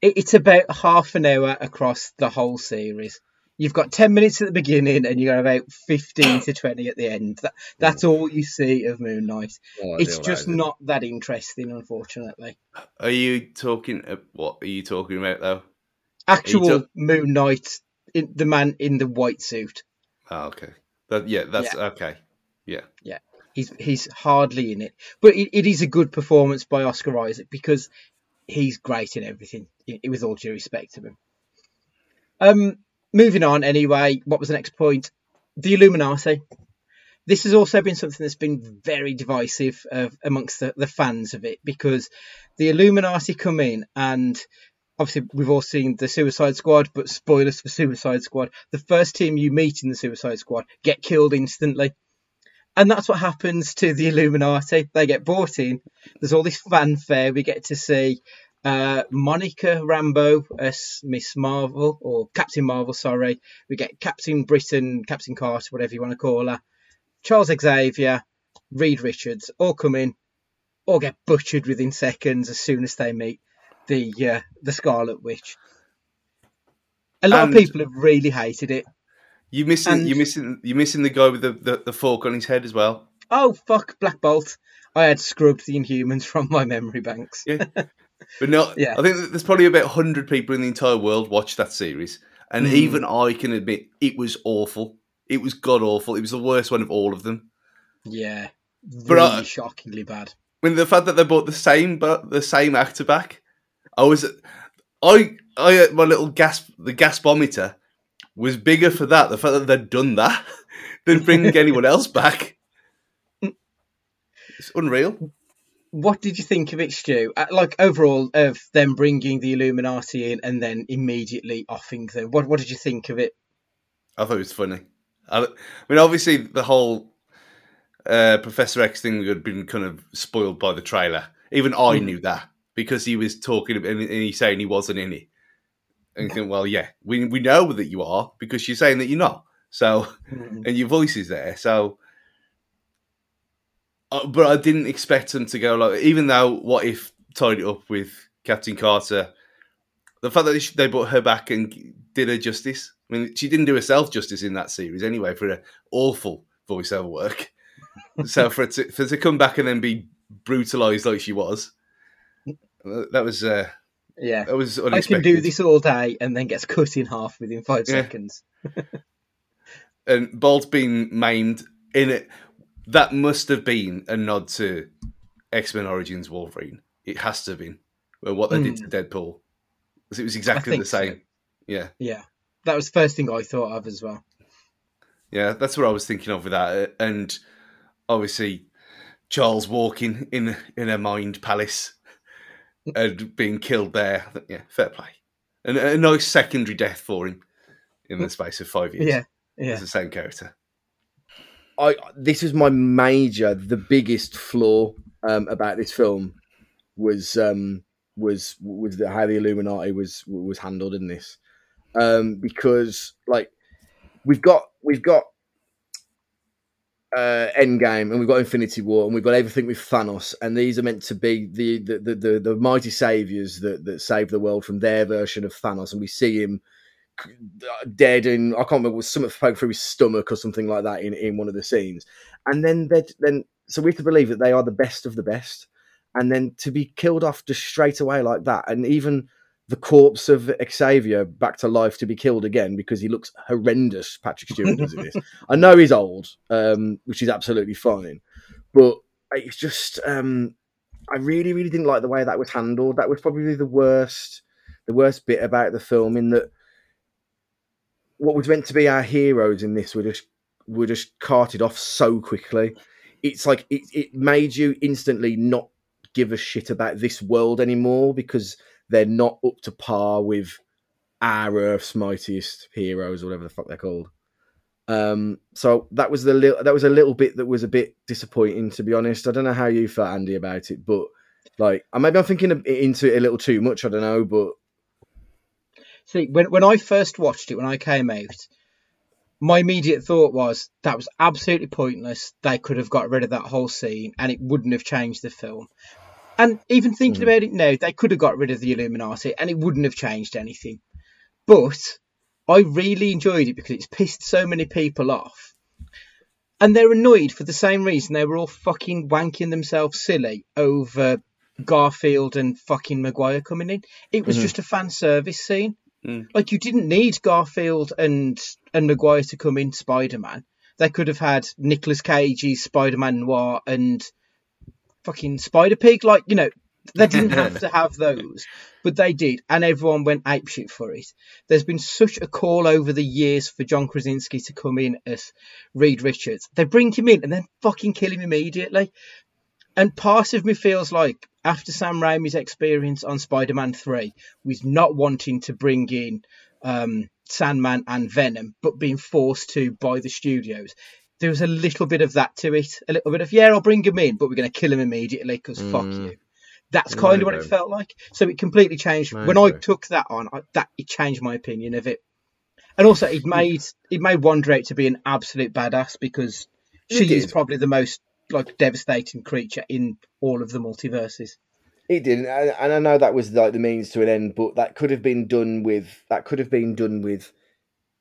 [0.00, 3.20] It's about half an hour across the whole series.
[3.58, 6.96] You've got 10 minutes at the beginning and you got about 15 to 20 at
[6.96, 7.38] the end.
[7.42, 9.58] That, that's all you see of Moon Knight.
[9.78, 10.56] It's just that is it.
[10.56, 12.58] not that interesting, unfortunately.
[13.00, 14.04] Are you talking?
[14.06, 15.62] Uh, what are you talking about though?
[16.28, 17.66] Actual took- Moon Knight,
[18.12, 19.82] in, the man in the white suit,
[20.30, 20.72] Oh, okay.
[21.08, 22.16] That, yeah, that's okay.
[22.64, 22.80] Yeah.
[23.02, 23.18] Yeah.
[23.54, 24.92] He's he's hardly in it.
[25.20, 27.88] But it, it is a good performance by Oscar Isaac because
[28.46, 29.66] he's great in everything,
[30.06, 31.16] with all due respect to him.
[32.40, 32.78] Um,
[33.16, 35.10] moving on anyway, what was the next point?
[35.56, 36.42] The Illuminati.
[37.26, 41.44] This has also been something that's been very divisive uh, amongst the, the fans of
[41.44, 42.08] it because
[42.58, 44.38] the Illuminati come in and
[44.98, 48.50] obviously we've all seen the Suicide Squad, but spoilers for Suicide Squad.
[48.70, 51.92] The first team you meet in the Suicide Squad get killed instantly.
[52.76, 54.90] And that's what happens to the Illuminati.
[54.92, 55.80] They get brought in.
[56.20, 57.32] There's all this fanfare.
[57.32, 58.20] We get to see
[58.66, 63.40] uh, Monica Rambeau as Miss Marvel, or Captain Marvel, sorry.
[63.70, 66.60] We get Captain Britain, Captain Carter, whatever you want to call her.
[67.22, 68.22] Charles Xavier,
[68.72, 70.14] Reed Richards, all come in,
[70.84, 73.40] all get butchered within seconds as soon as they meet
[73.86, 75.56] the uh, the Scarlet Witch.
[77.22, 78.84] A lot And- of people have really hated it.
[79.50, 79.92] You missing?
[79.92, 80.60] And- You missing?
[80.64, 83.08] You missing the guy with the, the, the fork on his head as well?
[83.30, 84.56] Oh fuck, Black Bolt!
[84.94, 87.44] I had scrubbed the Inhumans from my memory banks.
[87.46, 87.64] Yeah.
[88.40, 88.94] But no, Yeah.
[88.98, 92.18] I think there's probably about hundred people in the entire world watch that series,
[92.50, 92.72] and Mm.
[92.72, 94.96] even I can admit it was awful.
[95.28, 96.14] It was god awful.
[96.16, 97.50] It was the worst one of all of them.
[98.04, 98.48] Yeah,
[98.82, 100.34] But I- shockingly bad.
[100.62, 103.42] I mean, the fact that they brought the same but the same actor back,
[103.98, 104.24] I was,
[105.02, 107.74] I, I, my little gasp, the gaspometer
[108.34, 109.28] was bigger for that.
[109.30, 110.44] The fact that they'd done that
[111.06, 112.56] than bringing anyone else back.
[113.42, 115.32] It's unreal.
[115.90, 117.32] What did you think of it, Stu?
[117.36, 122.30] Uh, like overall, of them bringing the Illuminati in and then immediately offing them.
[122.30, 123.32] What What did you think of it?
[124.16, 124.80] I thought it was funny.
[125.28, 125.46] I, I
[125.88, 127.12] mean, obviously, the whole
[128.04, 131.26] uh, Professor X thing had been kind of spoiled by the trailer.
[131.52, 132.04] Even I Mm.
[132.04, 135.28] knew that, because he was talking and, and he's saying he wasn't in it.
[136.16, 139.06] And you think, well, yeah, we we know that you are because you're saying that
[139.06, 139.44] you're not.
[139.70, 140.62] So, Mhm.
[140.66, 141.56] and your voice is there.
[141.56, 141.98] So,
[144.12, 146.00] uh, but I didn't expect them to go like.
[146.02, 148.10] Even though, what if tied it up with
[148.44, 149.32] Captain Carter?
[150.22, 152.92] The fact that they, sh- they brought her back and did her justice.
[153.10, 157.08] I mean, she didn't do herself justice in that series anyway for her awful voiceover
[157.08, 157.52] work.
[158.24, 160.08] so for it to, for it to come back and then be
[160.44, 161.72] brutalized like she was,
[162.48, 163.68] uh, that was uh,
[164.18, 164.44] Yeah.
[164.44, 167.62] that was I can do this all day and then gets cut in half within
[167.62, 168.02] five Yeah.
[168.02, 168.42] seconds.
[170.06, 171.62] and Bolt being maimed
[171.94, 172.28] in it.
[172.86, 174.88] That must have been a nod to
[175.52, 176.82] X Men Origins Wolverine.
[177.04, 177.78] It has to have been.
[178.22, 178.88] Well, what they did hmm.
[178.88, 179.40] to Deadpool.
[180.08, 180.98] 'Cause it was exactly the think so.
[180.98, 181.22] same.
[181.66, 181.88] Yeah.
[181.98, 182.22] Yeah.
[182.64, 184.24] That was the first thing I thought of as well.
[185.30, 186.90] Yeah, that's what I was thinking of with that.
[186.90, 187.36] Uh, and
[188.08, 188.66] obviously,
[189.28, 191.94] Charles walking in in a mind palace
[192.94, 194.26] and being killed there.
[194.48, 195.08] Yeah, fair play.
[195.64, 197.40] And a nice secondary death for him
[198.08, 199.06] in the space of five years.
[199.06, 199.24] Yeah.
[199.58, 199.72] Yeah.
[199.72, 200.56] It's the same character.
[201.78, 204.94] I this was my major, the biggest flaw
[205.28, 206.34] um, about this film
[206.96, 207.84] was um,
[208.16, 211.36] was was the, how the Illuminati was was handled in this,
[211.94, 213.50] um, because like
[214.24, 215.24] we've got we've got
[217.14, 220.78] uh, Endgame and we've got Infinity War and we've got everything with Thanos and these
[220.78, 224.40] are meant to be the the the, the, the mighty saviors that that save the
[224.40, 226.60] world from their version of Thanos and we see him
[227.94, 231.02] dead and I can't remember was something poking through his stomach or something like that
[231.02, 232.04] in, in one of the scenes.
[232.46, 232.88] And then
[233.20, 235.66] then so we have to believe that they are the best of the best.
[236.14, 239.28] And then to be killed off just straight away like that, and even
[239.68, 244.16] the corpse of Xavier back to life to be killed again because he looks horrendous.
[244.16, 245.14] Patrick Stewart does this.
[245.50, 248.20] I know he's old, um, which is absolutely fine,
[248.72, 248.96] but
[249.32, 250.54] it's just um,
[251.12, 252.96] I really, really didn't like the way that was handled.
[252.96, 254.42] That was probably the worst,
[254.86, 256.16] the worst bit about the film.
[256.16, 256.50] In that,
[258.18, 260.26] what was meant to be our heroes in this were just
[260.66, 262.74] were just carted off so quickly.
[263.22, 265.68] It's like it, it made you instantly not
[266.14, 268.56] give a shit about this world anymore because
[268.88, 270.58] they're not up to par with
[271.20, 274.08] our Earth's mightiest heroes, or whatever the fuck they're called.
[274.88, 277.96] Um, so that was the little that was a little bit that was a bit
[278.06, 279.26] disappointing, to be honest.
[279.26, 281.06] I don't know how you felt, Andy, about it, but
[281.58, 283.84] like, I maybe I'm thinking into it a little too much.
[283.84, 284.52] I don't know, but
[286.06, 288.36] See, when when I first watched it, when I came out,
[289.40, 292.32] my immediate thought was that was absolutely pointless.
[292.42, 295.30] They could have got rid of that whole scene, and it wouldn't have changed the
[295.30, 295.66] film.
[296.38, 297.24] And even thinking mm.
[297.24, 299.94] about it now, they could have got rid of the Illuminati, and it wouldn't have
[299.94, 300.80] changed anything.
[301.46, 301.98] But
[302.48, 305.54] I really enjoyed it because it's pissed so many people off.
[306.60, 311.20] And they're annoyed for the same reason they were all fucking wanking themselves silly over
[311.62, 313.82] Garfield and fucking Maguire coming in.
[314.12, 314.42] It was mm-hmm.
[314.42, 315.76] just a fan service scene.
[316.06, 316.28] Mm.
[316.34, 318.38] Like you didn't need Garfield and
[318.72, 320.44] and Maguire to come in Spider Man.
[320.78, 324.04] They could have had Nicolas Cage's Spider Man Noir and
[325.04, 326.04] fucking Spider Pig.
[326.04, 326.50] Like you know,
[326.94, 328.46] they didn't have to have those,
[328.84, 331.06] but they did, and everyone went apeshit for it.
[331.48, 335.32] There's been such a call over the years for John Krasinski to come in as
[335.74, 336.48] Reed Richards.
[336.54, 338.92] They bring him in and then fucking kill him immediately.
[339.76, 344.12] And part of me feels like after Sam Raimi's experience on Spider-Man 3,
[344.44, 346.22] with not wanting to bring in
[346.62, 350.74] um, Sandman and Venom, but being forced to by the studios,
[351.20, 352.80] there was a little bit of that to it.
[352.88, 354.80] A little bit of, yeah, I'll bring him in, but we're going to kill him
[354.80, 356.04] immediately because fuck Mm.
[356.04, 356.16] you.
[356.72, 357.94] That's kind of what it felt like.
[358.12, 359.14] So it completely changed.
[359.14, 362.02] When I took that on, I, that it changed my opinion of it.
[362.76, 366.48] And also, it made it made Wanda out to be an absolute badass because
[366.90, 371.32] It she is probably the most like devastating creature in all of the multiverses.
[371.88, 374.74] It didn't, and I know that was like the means to an end, but that
[374.74, 377.32] could have been done with that could have been done with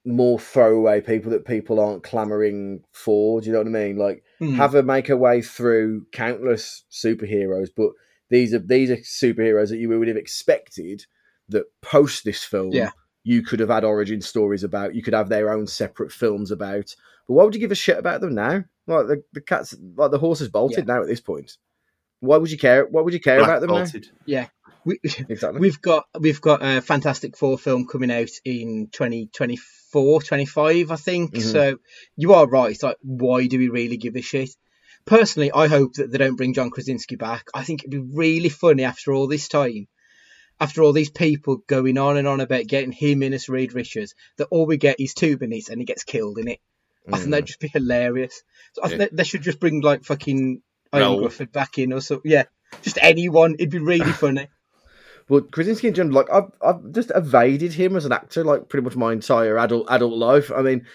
[0.06, 3.42] more throwaway people that people aren't clamoring for.
[3.42, 3.98] Do you know what I mean?
[3.98, 4.56] Like Hmm.
[4.56, 7.92] have her make her way through countless superheroes, but
[8.30, 11.06] these are these are superheroes that you would have expected
[11.50, 12.90] that post this film, Yeah.
[13.26, 14.96] You could have had origin stories about.
[14.96, 16.96] You could have their own separate films about.
[17.28, 18.64] But why would you give a shit about them now?
[18.88, 21.58] Like the, the cat's like the horse is bolted now at this point.
[22.20, 22.86] Why would you care?
[22.86, 23.78] Why would you care about them now?
[23.80, 24.08] bolted.
[24.86, 25.00] We,
[25.30, 25.60] Exactly.
[25.60, 31.34] we've got we've got a Fantastic Four film coming out in 2024, 25, I think.
[31.34, 31.42] Mhm.
[31.42, 31.78] So
[32.16, 32.82] you are right.
[32.84, 34.52] Like, why do we really give a shit?
[35.06, 37.48] Personally, I hope that they don't bring John Krasinski back.
[37.54, 39.88] I think it'd be really funny after all this time,
[40.60, 44.16] after all these people going on and on about getting him in as Reed Richards,
[44.38, 46.60] that all we get is two minutes and he gets killed in it.
[47.08, 47.32] I think Mm.
[47.32, 48.42] that'd just be hilarious.
[48.74, 49.08] So I think Yeah.
[49.12, 50.62] they, they should just bring like fucking
[50.94, 51.22] Ian Raoul.
[51.28, 52.22] Gruffudd back in or so.
[52.24, 52.44] Yeah,
[52.82, 53.56] just anyone.
[53.56, 54.48] It'd be really funny.
[55.28, 58.84] Well, Krasinski in general, like I've I've just evaded him as an actor, like pretty
[58.86, 60.52] much my entire adult adult life.
[60.56, 60.86] I mean,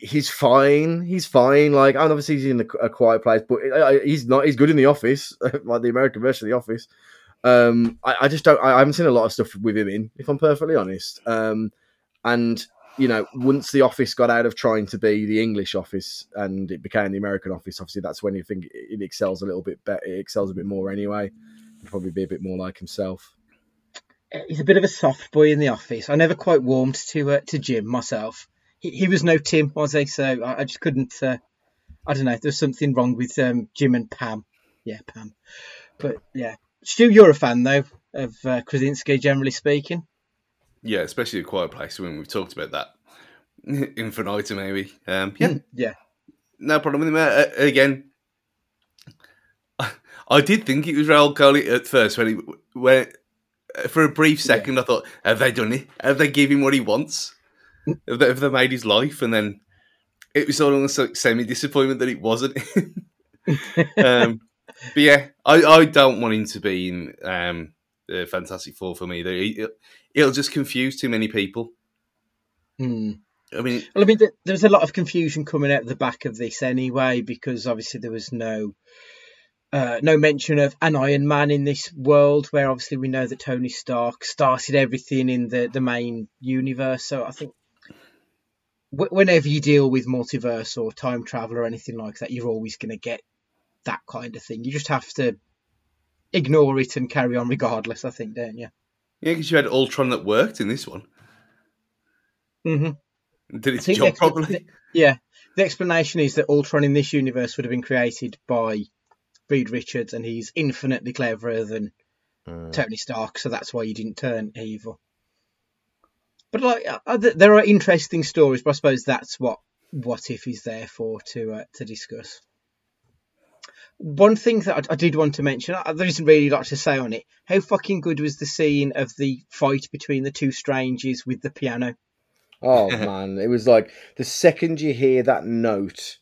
[0.00, 1.02] he's fine.
[1.02, 1.72] He's fine.
[1.72, 3.58] Like, and obviously he's in a, a quiet place, but
[4.04, 4.46] he's not.
[4.46, 6.88] He's good in the Office, like the American version of the Office.
[7.44, 8.58] Um, I, I, just don't.
[8.62, 11.20] I, I, haven't seen a lot of stuff with him in, if I'm perfectly honest.
[11.26, 11.70] Um,
[12.24, 12.64] and
[12.96, 16.70] you know, once the Office got out of trying to be the English Office and
[16.70, 19.84] it became the American Office, obviously that's when you think it excels a little bit
[19.84, 20.04] better.
[20.04, 21.30] It excels a bit more anyway.
[21.84, 23.34] probably be a bit more like himself.
[24.48, 26.08] He's a bit of a soft boy in the office.
[26.08, 28.48] I never quite warmed to uh, to Jim myself
[28.84, 30.04] he, he was no Tim, was he?
[30.06, 31.14] So I, I just couldn't.
[31.20, 31.38] Uh,
[32.06, 32.38] I don't know.
[32.40, 34.44] There's something wrong with um, Jim and Pam.
[34.84, 35.34] Yeah, Pam.
[35.98, 40.06] But yeah, Stu, you're a fan though of uh, Krasinski, generally speaking.
[40.82, 41.98] Yeah, especially a Quiet Place.
[41.98, 42.88] When we've talked about that,
[43.96, 44.92] infinitum maybe.
[45.06, 45.94] Um, yeah, yeah,
[46.58, 47.16] no problem with him.
[47.16, 48.10] Uh, again,
[50.28, 52.34] I did think it was Rahul Kohli at first when he
[52.72, 53.06] when
[53.88, 54.80] for a brief second yeah.
[54.80, 55.88] I thought, have they done it?
[56.00, 57.34] Have they given him what he wants?
[57.86, 59.60] if, they, if they made his life, and then
[60.34, 62.58] it was almost like semi disappointment that it wasn't.
[63.96, 64.40] um,
[64.94, 67.74] but yeah, I, I don't want him to be in um,
[68.08, 69.20] the Fantastic Four for me.
[69.20, 69.68] Either.
[70.14, 71.70] It'll just confuse too many people.
[72.78, 73.12] Hmm.
[73.56, 76.36] I mean, well, I mean, there's a lot of confusion coming out the back of
[76.36, 78.74] this anyway, because obviously there was no
[79.72, 83.38] uh, no mention of an Iron Man in this world, where obviously we know that
[83.38, 87.04] Tony Stark started everything in the the main universe.
[87.04, 87.52] So I think
[88.90, 92.90] whenever you deal with multiverse or time travel or anything like that, you're always going
[92.90, 93.20] to get
[93.84, 94.64] that kind of thing.
[94.64, 95.36] You just have to
[96.32, 98.04] ignore it and carry on regardless.
[98.04, 98.68] I think, don't you?
[99.20, 101.02] Yeah, because you had Ultron that worked in this one.
[102.66, 103.58] Mm-hmm.
[103.58, 104.66] Did its job properly?
[104.92, 105.16] Yeah,
[105.56, 108.84] the explanation is that Ultron in this universe would have been created by
[109.48, 111.92] Reed Richards, and he's infinitely cleverer than
[112.46, 112.70] uh.
[112.70, 115.00] Tony Stark, so that's why he didn't turn evil.
[116.52, 119.58] But like, uh, uh there are interesting stories, but I suppose that's what
[119.90, 122.40] what if is there for to uh, to discuss.
[123.98, 126.76] One thing that I, I, did want to mention, there isn't really a lot to
[126.76, 127.24] say on it.
[127.44, 131.50] How fucking good was the scene of the fight between the two strangers with the
[131.50, 131.94] piano?
[132.60, 136.18] Oh man, it was like the second you hear that note,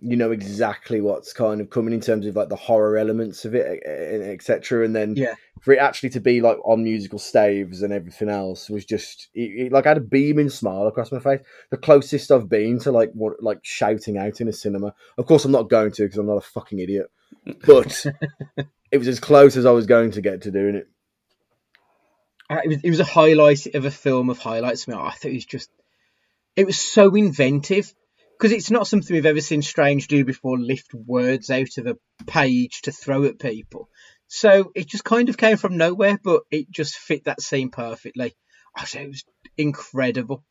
[0.00, 3.54] you know exactly what's kind of coming in terms of like the horror elements of
[3.54, 4.84] it, etc.
[4.84, 8.70] And then yeah, for it actually to be like on musical staves and everything else
[8.70, 11.40] was just it, it, like I had a beaming smile across my face.
[11.70, 14.94] The closest I've been to like what like shouting out in a cinema.
[15.16, 17.10] Of course, I'm not going to because I'm not a fucking idiot.
[17.66, 18.06] But
[18.92, 20.88] it was as close as I was going to get to doing it.
[22.50, 24.88] Uh, it was, it was a highlight of a film of highlights.
[24.88, 25.70] I, mean, I thought it was just,
[26.56, 27.92] it was so inventive
[28.38, 31.96] because it's not something we've ever seen Strange do before lift words out of a
[32.26, 33.88] page to throw at people.
[34.28, 38.36] So it just kind of came from nowhere, but it just fit that scene perfectly.
[38.76, 39.24] I thought it was
[39.56, 40.44] incredible.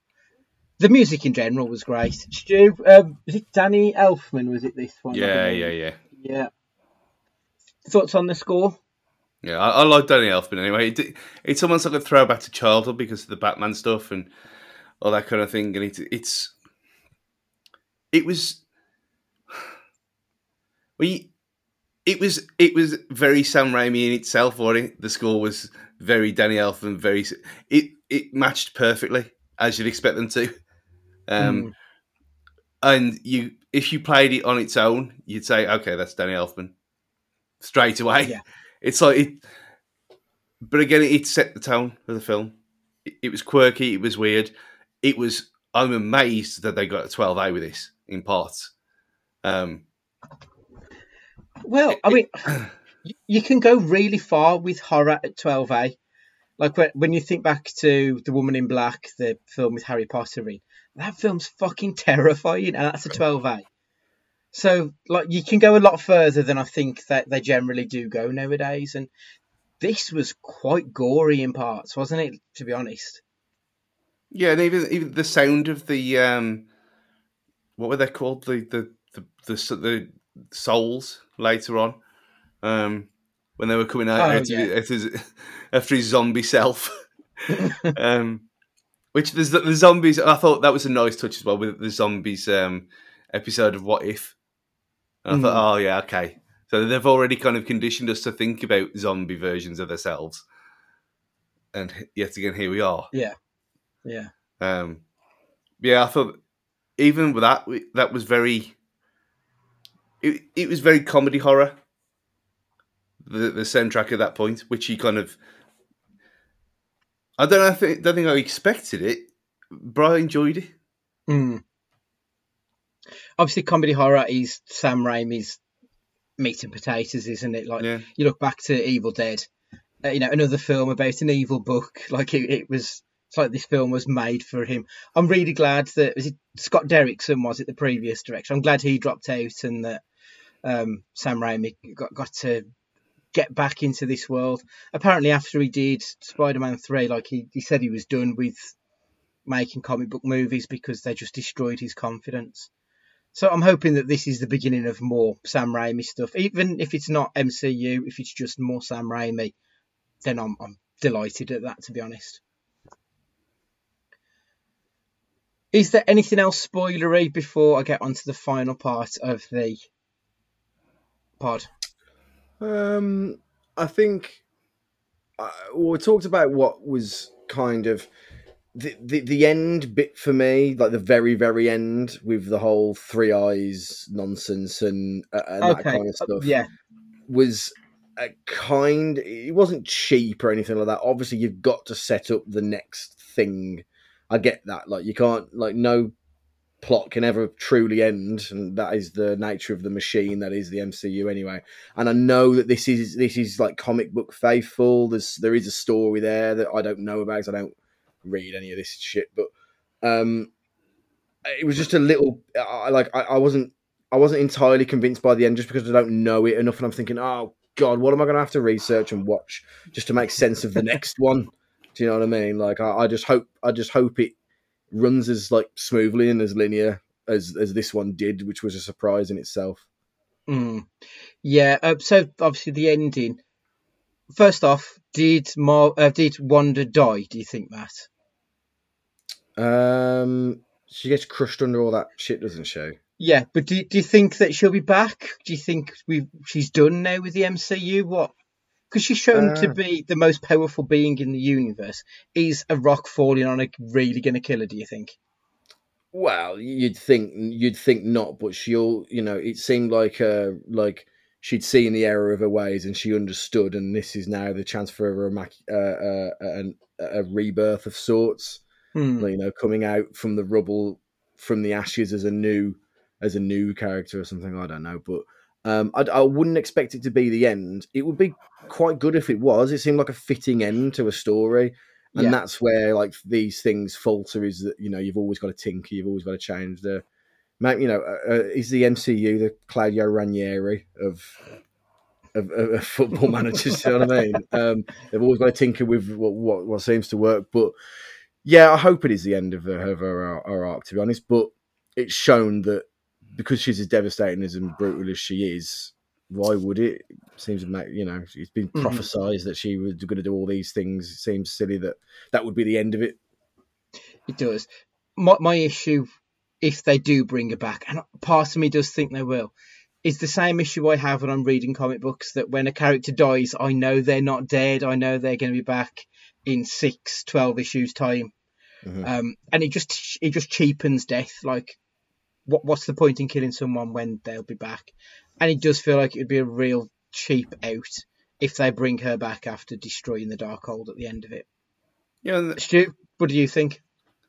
[0.79, 2.13] The music in general was great.
[2.13, 4.49] Stu, um, was it Danny Elfman?
[4.49, 5.15] Was it this one?
[5.15, 5.91] Yeah, yeah, yeah.
[6.21, 6.47] Yeah.
[7.88, 8.77] Thoughts on the score?
[9.41, 10.89] Yeah, I, I like Danny Elfman anyway.
[10.89, 14.29] It, it's almost like a throwback to childhood because of the Batman stuff and
[14.99, 15.75] all that kind of thing.
[15.75, 16.53] And it, it's
[18.11, 18.63] it was
[20.97, 21.31] we
[22.05, 25.01] it was it was very Sam Raimi in itself, or it?
[25.01, 27.25] The score was very Danny Elfman, very
[27.69, 29.29] it it matched perfectly
[29.59, 30.53] as you'd expect them to.
[31.27, 31.73] Um, mm.
[32.81, 36.73] And you, if you played it on its own, you'd say, "Okay, that's Danny Elfman,"
[37.59, 38.23] straight away.
[38.23, 38.41] Yeah.
[38.79, 39.33] It's like it,
[40.61, 42.53] but again, it set the tone of the film.
[43.03, 44.51] It, it was quirky, it was weird.
[45.01, 45.49] It was.
[45.74, 48.74] I'm amazed that they got a 12A with this in parts.
[49.43, 49.84] Um,
[51.63, 52.28] well, I mean,
[53.28, 55.95] you can go really far with horror at 12A.
[56.57, 60.49] Like when you think back to The Woman in Black, the film with Harry Potter
[60.49, 60.59] in,
[60.95, 63.61] that film's fucking terrifying, and that's a 12A.
[64.51, 68.09] So, like, you can go a lot further than I think that they generally do
[68.09, 68.95] go nowadays.
[68.95, 69.07] And
[69.80, 72.39] this was quite gory in parts, wasn't it?
[72.55, 73.22] To be honest.
[74.30, 76.65] Yeah, and even even the sound of the um,
[77.75, 78.45] what were they called?
[78.45, 80.09] The the the the, the
[80.51, 81.95] souls later on,
[82.61, 83.09] um,
[83.55, 84.80] when they were coming out, oh, yeah.
[84.82, 85.23] his,
[85.73, 86.91] after his zombie self.
[87.97, 88.41] um,
[89.17, 90.19] which there's the, the, zombies.
[90.19, 92.88] I thought that was a nice touch as well with the zombies um,
[93.34, 94.36] episode of What If.
[95.25, 95.41] And I mm.
[95.41, 96.38] thought, oh yeah, okay.
[96.67, 100.45] So they've already kind of conditioned us to think about zombie versions of themselves,
[101.73, 103.07] and yet again, here we are.
[103.13, 103.34] Yeah,
[104.07, 104.29] yeah.
[104.59, 105.01] Um,
[105.81, 106.39] yeah, I thought
[106.97, 108.75] even with that, that was very
[110.21, 111.73] it, it was very comedy horror.
[113.25, 115.37] The the soundtrack at that point, which he kind of
[117.37, 117.67] I don't know.
[117.67, 119.19] I think, don't think I expected it,
[119.69, 120.69] but I enjoyed it.
[121.29, 121.63] Mm.
[123.37, 125.59] Obviously, comedy horror is Sam Raimi's
[126.37, 127.67] meat and potatoes, isn't it?
[127.67, 127.99] Like Yeah.
[128.15, 129.43] you look back to Evil Dead,
[130.03, 131.99] uh, you know, another film about an evil book.
[132.09, 133.03] Like it, it was.
[133.28, 134.86] It's like this film was made for him.
[135.15, 138.53] I'm really glad that was it Scott Derrickson was it the previous director.
[138.53, 140.01] I'm glad he dropped out and that
[140.63, 142.63] um, Sam Raimi got got to
[143.34, 144.61] get back into this world.
[144.93, 148.55] Apparently, after he did Spider-Man three, like he, he said he was done with
[149.45, 152.69] making comic book movies because they just destroyed his confidence.
[153.34, 156.93] So I'm hoping that this is the beginning of more Sam Raimi stuff, even if
[156.93, 159.53] it's not MCU, if it's just more Sam Raimi,
[160.23, 161.84] then I'm I'm delighted at that.
[161.84, 162.41] To be honest.
[165.74, 169.78] Is there anything else spoilery before I get onto the final part of the
[171.39, 171.65] pod?
[172.61, 173.39] Um,
[173.76, 174.43] I think
[175.39, 178.07] uh, well, we talked about what was kind of
[178.76, 182.95] the, the the end bit for me, like the very very end with the whole
[182.95, 186.45] three eyes nonsense and, uh, and that kind of uh, stuff.
[186.45, 186.68] yeah,
[187.28, 187.74] was
[188.18, 189.18] a kind.
[189.20, 191.01] It wasn't cheap or anything like that.
[191.03, 193.84] Obviously, you've got to set up the next thing.
[194.30, 194.89] I get that.
[194.89, 196.11] Like you can't like no
[196.82, 200.69] plot can ever truly end, and that is the nature of the machine that is
[200.69, 201.61] the MCU anyway.
[201.95, 205.09] And I know that this is this is like comic book faithful.
[205.09, 207.47] There's there is a story there that I don't know about.
[207.47, 207.75] I don't
[208.23, 209.47] read any of this shit, but
[210.03, 210.51] um,
[211.45, 213.71] it was just a little I, like I, I wasn't
[214.11, 216.86] I wasn't entirely convinced by the end just because I don't know it enough, and
[216.86, 220.07] I'm thinking, oh god, what am I going to have to research and watch just
[220.07, 221.47] to make sense of the next one?
[221.97, 222.59] Do you know what I mean?
[222.59, 224.33] Like I, I just hope I just hope it
[224.91, 228.79] runs as like smoothly and as linear as as this one did, which was a
[228.79, 229.83] surprise in itself.
[230.47, 230.85] Mm.
[231.41, 233.39] Yeah, uh, so obviously the ending.
[234.35, 237.25] First off, did Mar- uh, did Wanda die?
[237.27, 237.91] Do you think that?
[239.57, 242.91] Um, she gets crushed under all that shit, doesn't she?
[243.17, 245.29] Yeah, but do do you think that she'll be back?
[245.45, 248.03] Do you think we she's done now with the MCU?
[248.03, 248.33] What?
[248.97, 249.73] Because she's shown to Uh.
[249.73, 252.03] be the most powerful being in the universe.
[252.33, 254.65] Is a rock falling on her really going to kill her?
[254.65, 255.09] Do you think?
[256.11, 261.05] Well, you'd think you'd think not, but she'll, you know, it seemed like uh like
[261.41, 264.63] she'd seen the error of her ways and she understood, and this is now the
[264.63, 268.61] chance for her a, mac- uh, uh, an, a rebirth of sorts.
[268.93, 269.23] Hmm.
[269.27, 270.99] you know, coming out from the rubble,
[271.35, 272.73] from the ashes as a new,
[273.21, 274.57] as a new character or something.
[274.57, 275.21] I don't know, but
[275.68, 277.88] um, I, I wouldn't expect it to be the end.
[277.93, 278.34] It would be
[278.70, 279.72] quite good if it was.
[279.72, 281.74] It seemed like a fitting end to a story,
[282.15, 282.32] and Yeah.
[282.32, 284.45] that's where like these things falter.
[284.45, 287.03] Is that you know you've always got to tinker, you've always got to change the.
[287.59, 291.22] Mate, you know, uh, uh, is the MCU the Claudio Ranieri of
[292.34, 293.84] of, of, of football managers?
[293.84, 294.36] you know what I mean?
[294.53, 297.72] Um, they've always got to tinker with what, what what seems to work, but
[298.43, 301.01] yeah, I hope it is the end of her, of her, her arc, to be
[301.01, 301.28] honest.
[301.28, 301.47] But
[301.97, 302.84] it's shown that
[303.36, 305.93] because she's as devastating as and brutal as she is,
[306.30, 307.03] why would it?
[307.36, 308.84] Seems to make you know it's been Mhm.
[308.84, 311.09] prophesized that she was going to do all these things.
[311.11, 311.95] It seems silly that
[312.32, 313.17] that would be the end of it.
[314.28, 314.67] It does.
[315.15, 316.07] My my issue,
[316.61, 319.53] if they do bring her back, and part of me does think they will,
[320.03, 322.34] is the same issue I have when I'm reading comic books.
[322.34, 324.84] That when a character dies, I know they're not dead.
[324.84, 326.05] I know they're going to be back
[326.45, 328.32] in six, 12 issues time.
[328.86, 329.07] Mhm.
[329.07, 331.34] Um, and it just it just cheapens death.
[331.43, 331.78] Like,
[332.47, 334.91] what what's the point in killing someone when they'll be back?
[335.39, 337.93] And it does feel like it would be a real cheap out
[338.39, 341.45] if they bring her back after destroying the Darkhold at the end of it.
[342.23, 343.81] Yeah, and Stu, what do you think?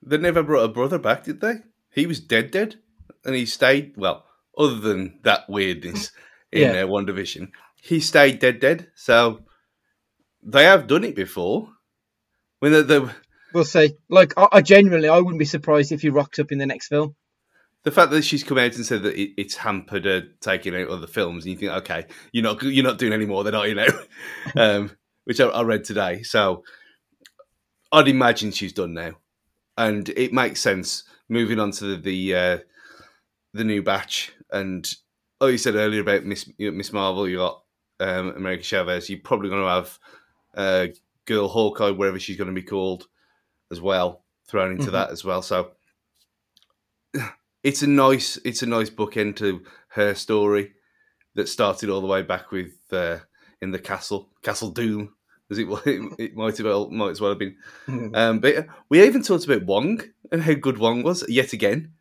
[0.03, 1.55] they never brought a brother back, did they?
[1.91, 2.77] He was dead, dead,
[3.25, 3.97] and he stayed.
[3.97, 4.25] Well,
[4.57, 6.13] other than that weirdness
[6.53, 6.83] in Yeah.
[6.83, 7.49] uh, WandaVision,
[7.83, 8.91] he stayed dead, dead.
[8.95, 9.41] So
[10.43, 11.71] they have done it before.
[12.61, 13.15] When the, the
[13.53, 13.95] We'll see.
[14.09, 16.89] Like, I, I genuinely, I wouldn't be surprised if he rocks up in the next
[16.89, 17.17] film.
[17.85, 20.89] The fact that she's come out and said that it, it's hampered her taking out
[20.89, 23.67] other films, and you think, okay, you're not you're not doing any more than are
[23.67, 23.87] you know,
[24.57, 24.91] um,
[25.25, 26.23] which I, I read today.
[26.23, 26.65] So
[27.93, 29.13] I'd imagine she's done now,
[29.77, 31.05] and it makes sense.
[31.29, 32.59] Moving on to the the, uh,
[33.55, 34.89] the new batch, and
[35.41, 37.63] oh, you said earlier about Miss Miss Marvel, you got
[38.01, 39.09] um, America Chavez.
[39.09, 39.99] You're probably going to have
[40.57, 40.87] uh,
[41.27, 43.07] Girl Hawkeye, wherever she's going to be called,
[43.71, 44.93] as well, thrown into Mhm.
[44.93, 45.43] that as well.
[45.43, 45.73] So
[47.69, 50.73] it's a nice it's a nice bookend to her story
[51.35, 53.19] that started all the way back with uh,
[53.61, 55.15] in the castle Castle Doom
[55.51, 55.67] as it
[56.19, 57.57] it, might well might as well have been
[58.15, 60.03] um, but we even talked about Wong
[60.33, 61.93] and how good Wong was yet again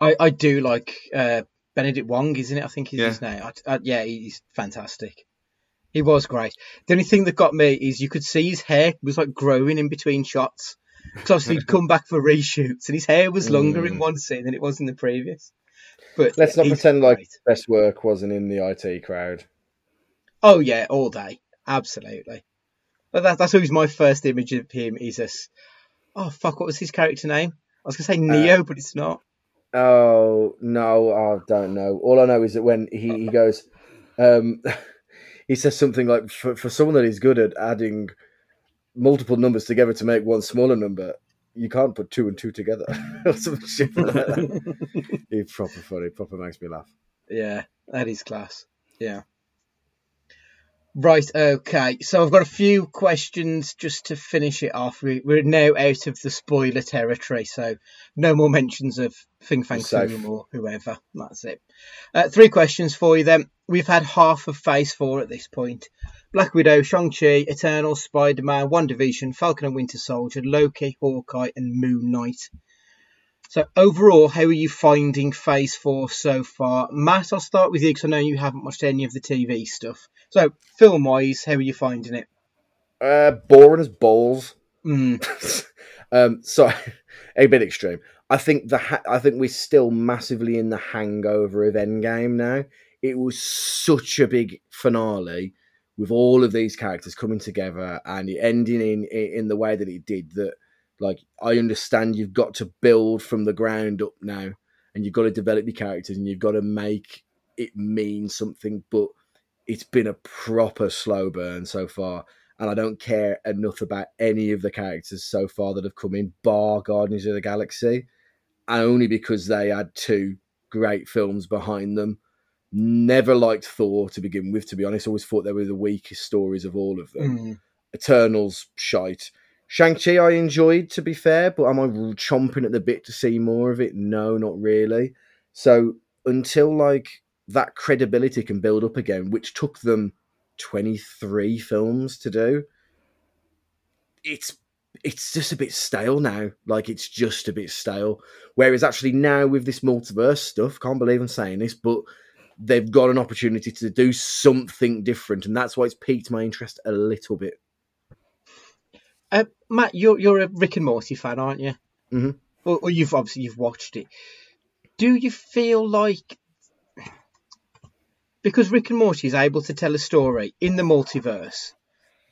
[0.00, 1.42] I, I do like uh,
[1.74, 2.64] Benedict Wong, isn't it?
[2.64, 3.08] I think is Yeah.
[3.08, 3.42] his name.
[3.42, 5.24] I, I, yeah, he's fantastic.
[5.90, 6.52] He was great.
[6.86, 9.78] The only thing that got me is you could see his hair was like growing
[9.78, 10.76] in between shots.
[11.14, 14.00] Because obviously he'd come back for reshoots and his hair was longer in Mm.
[14.00, 15.52] one scene than it was in the previous.
[16.16, 17.28] But Let's not he's pretend like great.
[17.46, 19.44] best work wasn't in the IT crowd.
[20.42, 22.42] Oh yeah, all day, absolutely.
[23.12, 24.96] But that, that's always my first image of him.
[24.96, 25.48] Is this?
[26.14, 26.60] Oh fuck!
[26.60, 27.52] What was his character name?
[27.52, 29.20] I was gonna say Neo, but it's not.
[29.74, 31.98] Oh no, I don't know.
[32.02, 33.62] All I know is that when he, he goes,
[34.18, 34.62] um,
[35.48, 38.08] he says something like, for, "For someone that is good at adding
[38.96, 41.14] multiple numbers together to make one smaller number,
[41.54, 42.86] you can't put two and two together."
[43.26, 45.20] or some shit like that.
[45.30, 46.08] It's proper funny.
[46.10, 46.90] Proper makes me laugh.
[47.28, 48.66] Yeah, that is class.
[48.98, 49.22] Yeah.
[50.98, 51.98] Right, okay.
[52.00, 55.02] So I've got a few questions just to finish it off.
[55.02, 57.76] We, we're now out of the spoiler territory, so
[58.16, 60.96] no more mentions of Fing Fang Foom or whoever.
[61.12, 61.60] That's it.
[62.14, 63.50] Uh, three questions for you then.
[63.68, 65.86] We've had half of Phase 4 at this point.
[66.32, 72.48] Black Widow, Shang-Chi, Eternal, Spider-Man, WandaVision, Falcon and Winter Soldier, Loki, Hawkeye and Moon Knight.
[73.48, 77.32] So overall, how are you finding Phase Four so far, Matt?
[77.32, 80.08] I'll start with you because I know you haven't watched any of the TV stuff.
[80.30, 82.28] So film-wise, how are you finding it?
[83.00, 84.54] Uh, boring as balls.
[84.84, 85.66] Mm,
[86.12, 86.72] um, so
[87.36, 88.00] a bit extreme.
[88.28, 92.64] I think the ha- I think we're still massively in the hangover of Endgame now.
[93.02, 95.54] It was such a big finale
[95.96, 99.88] with all of these characters coming together and it ending in in the way that
[99.88, 100.32] it did.
[100.32, 100.54] That
[101.00, 104.52] like I understand you've got to build from the ground up now,
[104.94, 107.24] and you've got to develop your characters and you've got to make
[107.56, 108.82] it mean something.
[108.90, 109.08] But
[109.66, 112.24] it's been a proper slow burn so far
[112.58, 116.14] and I don't care enough about any of the characters so far that have come
[116.14, 118.06] in, bar Guardians of the Galaxy,
[118.68, 120.36] only because they had two
[120.70, 122.18] great films behind them.
[122.72, 125.06] Never liked Thor to begin with, to be honest.
[125.06, 127.38] Always thought they were the weakest stories of all of them.
[127.38, 127.58] mm.
[127.94, 129.30] Eternals, shite.
[129.68, 133.38] Shang-Chi I enjoyed, to be fair, but am I chomping at the bit to see
[133.38, 133.94] more of it?
[133.94, 135.14] No, not really.
[135.52, 137.08] So until like
[137.48, 140.12] that credibility can build up again, which took them
[140.58, 142.64] 23 films to do,
[144.24, 144.56] it's
[145.04, 146.50] it's just a bit stale now.
[146.66, 148.20] Like it's just a bit stale.
[148.54, 152.00] Whereas actually now with this multiverse stuff, can't believe I'm saying this, but
[152.58, 156.80] they've got an opportunity to do something different, and that's why it's piqued my interest
[156.86, 157.60] a little bit.
[159.30, 161.74] Uh, Matt, you're you're a Rick and Morty fan, aren't you?
[162.12, 162.36] Mhm.
[162.64, 164.06] Or, or you've obviously you've watched it.
[164.98, 166.38] Do you feel like
[168.42, 171.72] because Rick and Morty is able to tell a story in the multiverse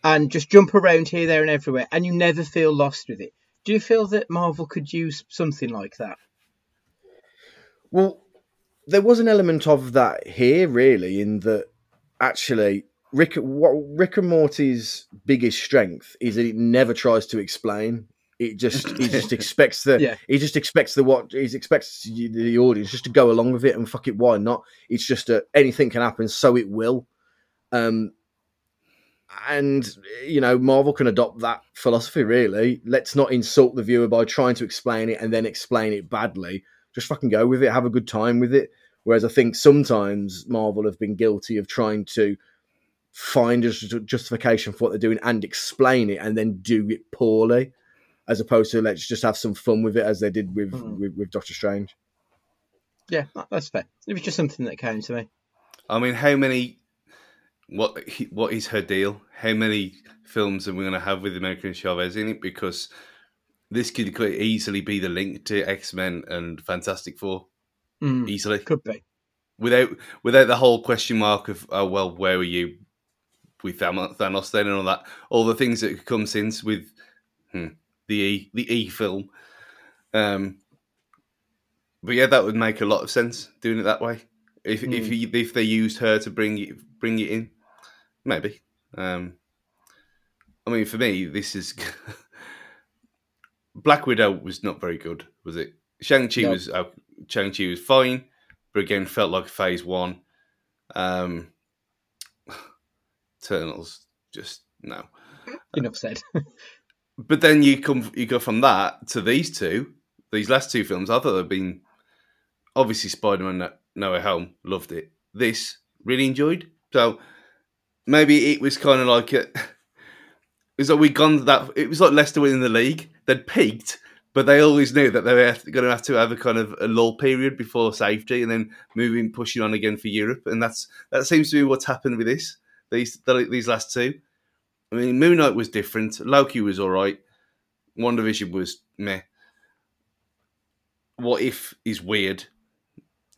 [0.02, 3.32] and just jump around here, there, and everywhere, and you never feel lost with it?
[3.64, 6.18] Do you feel that Marvel could use something like that?
[7.90, 8.20] Well,
[8.86, 11.66] there was an element of that here, really, in that
[12.20, 12.84] actually
[13.14, 18.08] Rick, what Rick and Morty's biggest strength is that it never tries to explain.
[18.40, 20.16] It just he just expects the Yeah.
[20.26, 23.76] he just expects the what he expects the audience just to go along with it
[23.76, 24.16] and fuck it.
[24.16, 24.64] Why not?
[24.88, 27.06] It's just a, anything can happen, so it will.
[27.70, 28.12] Um,
[29.48, 29.88] and
[30.26, 32.24] you know, Marvel can adopt that philosophy.
[32.24, 36.10] Really, let's not insult the viewer by trying to explain it and then explain it
[36.10, 36.64] badly.
[36.96, 38.70] Just fucking go with it, have a good time with it.
[39.04, 42.36] Whereas I think sometimes Marvel have been guilty of trying to
[43.14, 47.72] find a justification for what they're doing and explain it and then do it poorly,
[48.26, 50.98] as opposed to let's just have some fun with it as they did with Mhm.
[50.98, 51.94] with, with Doctor Strange.
[53.08, 53.84] Yeah, that's fair.
[54.08, 55.28] It was just something that came to me.
[55.88, 56.80] I mean, how many?
[57.68, 59.22] What he- what is her deal?
[59.36, 59.94] How many
[60.24, 62.40] films are we going to have with American Chavez in it?
[62.42, 62.88] Because
[63.70, 67.46] this could quite easily be the link to X Men and Fantastic Four,
[68.02, 69.04] Mm, easily could be.
[69.58, 69.90] without
[70.22, 72.78] without the whole question mark of oh well, where were you
[73.64, 76.86] with Thanos then and all that, all the things that come since with
[77.50, 77.68] hmm,
[78.06, 79.30] the E the E film.
[80.12, 80.58] Um,
[82.02, 84.22] but yeah, that would make a lot of sense doing it that way.
[84.64, 85.12] If if Hmm.
[85.12, 87.50] you, if they used her to bring it bring it in,
[88.24, 88.60] maybe.
[88.96, 89.34] Um,
[90.66, 91.74] I mean, for me, this is
[93.74, 95.74] Black Widow was not very good, was it?
[96.00, 96.50] Shang Chi No.
[96.50, 96.84] was uh,
[97.28, 98.24] Shang Chi was fine,
[98.72, 100.20] but again felt like Phase One.
[100.94, 101.53] Um,
[103.44, 105.04] Eternals just no.
[105.76, 106.22] Enough said.
[107.16, 109.92] But then you come you go from that to these two,
[110.32, 111.10] these last two films.
[111.10, 111.82] I thought they've been
[112.74, 115.12] obviously Spider Man No- Way Home loved it.
[115.32, 116.70] This really enjoyed.
[116.92, 117.20] So
[118.06, 119.58] maybe it was kind of like a, it
[120.76, 123.10] was like we gone that it was like Leicester winning the league.
[123.26, 124.00] They'd peaked,
[124.32, 126.74] but they always knew that they were going to have to have a kind of
[126.80, 130.42] a lull period before safety, and then moving pushing on again for Europe.
[130.46, 132.56] And that's that seems to be what's happened with this.
[132.94, 134.14] These these last two.
[134.92, 136.20] I mean, Moon Knight was different.
[136.20, 137.18] Loki was all right.
[137.98, 139.22] WandaVision was meh.
[141.16, 142.44] What if is weird.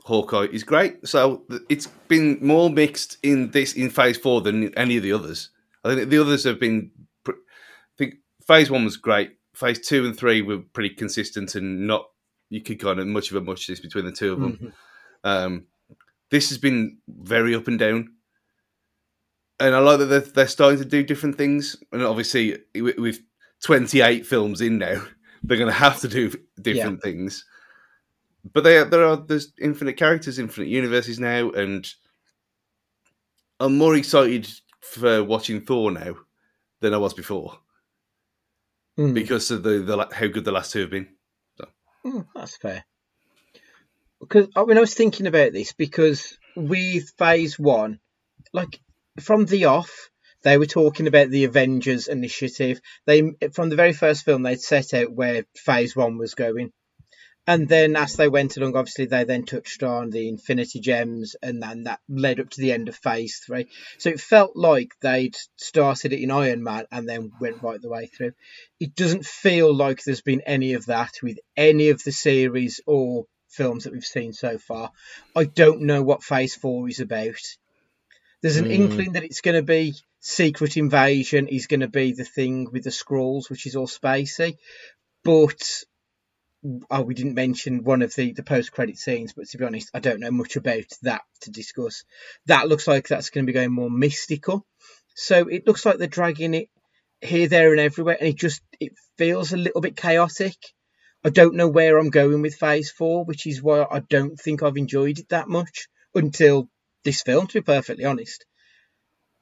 [0.04, 1.07] Hawkeye is great.
[1.07, 5.50] So it's been more mixed in this in Phase Four than any of the others.
[5.84, 6.92] I think the others have been.
[7.28, 7.32] I
[7.98, 8.14] think
[8.46, 9.32] Phase One was great.
[9.54, 12.07] Phase Two and Three were pretty consistent and not.
[12.50, 14.52] You could kind of much of a muchness between the two of them.
[14.52, 14.68] Mm-hmm.
[15.24, 15.66] Um,
[16.30, 18.12] this has been very up and down,
[19.59, 21.76] and I like that they're, they're starting to do different things.
[21.92, 23.20] And obviously, with
[23.62, 25.02] twenty eight films in now,
[25.42, 27.11] they're going to have to do different yeah.
[27.11, 27.44] things
[28.52, 31.88] but they there are there's infinite characters, infinite universes now, and
[33.59, 34.48] I'm more excited
[34.80, 36.16] for watching Thor now
[36.80, 37.59] than I was before
[38.98, 39.14] mm.
[39.14, 41.09] because of the, the how good the last two have been.
[41.57, 41.68] So.
[42.04, 42.84] Mm, that's fair.
[44.20, 48.00] Because I mean, I was thinking about this because with Phase One,
[48.52, 48.80] like
[49.21, 50.11] from the off,
[50.43, 52.81] they were talking about the Avengers initiative.
[53.07, 56.73] They from the very first film they'd set out where Phase One was going
[57.49, 61.62] and then as they went along, obviously they then touched on the Infinity Gems, and
[61.62, 63.69] then that led up to the end of Phase Three.
[63.99, 67.89] So it felt like they'd started it in Iron Man and then went right the
[67.89, 68.33] way through.
[68.81, 73.27] It doesn't feel like there's been any of that with any of the series or
[73.49, 74.91] films that we've seen so far.
[75.37, 77.41] I don't know what Phase Four is about.
[78.47, 78.74] There's an mm.
[78.74, 82.84] inkling that it's going to be Secret Invasion is going to be the thing with
[82.84, 84.59] the scrolls, which is all spacey,
[85.24, 85.82] but
[86.88, 89.90] oh, we didn't mention one of the, the post credit scenes, but to be honest,
[89.94, 92.05] I don't know much about that to discuss.
[92.47, 94.64] That looks like that's going to be going more mystical.
[95.16, 96.68] So it looks like they're dragging it
[97.20, 100.55] here, there, and everywhere, and it just it feels a little bit chaotic.
[101.24, 104.62] I don't know where I'm going with Phase Four, which is why I don't think
[104.62, 106.68] I've enjoyed it that much until
[107.07, 108.44] this film, to be perfectly honest.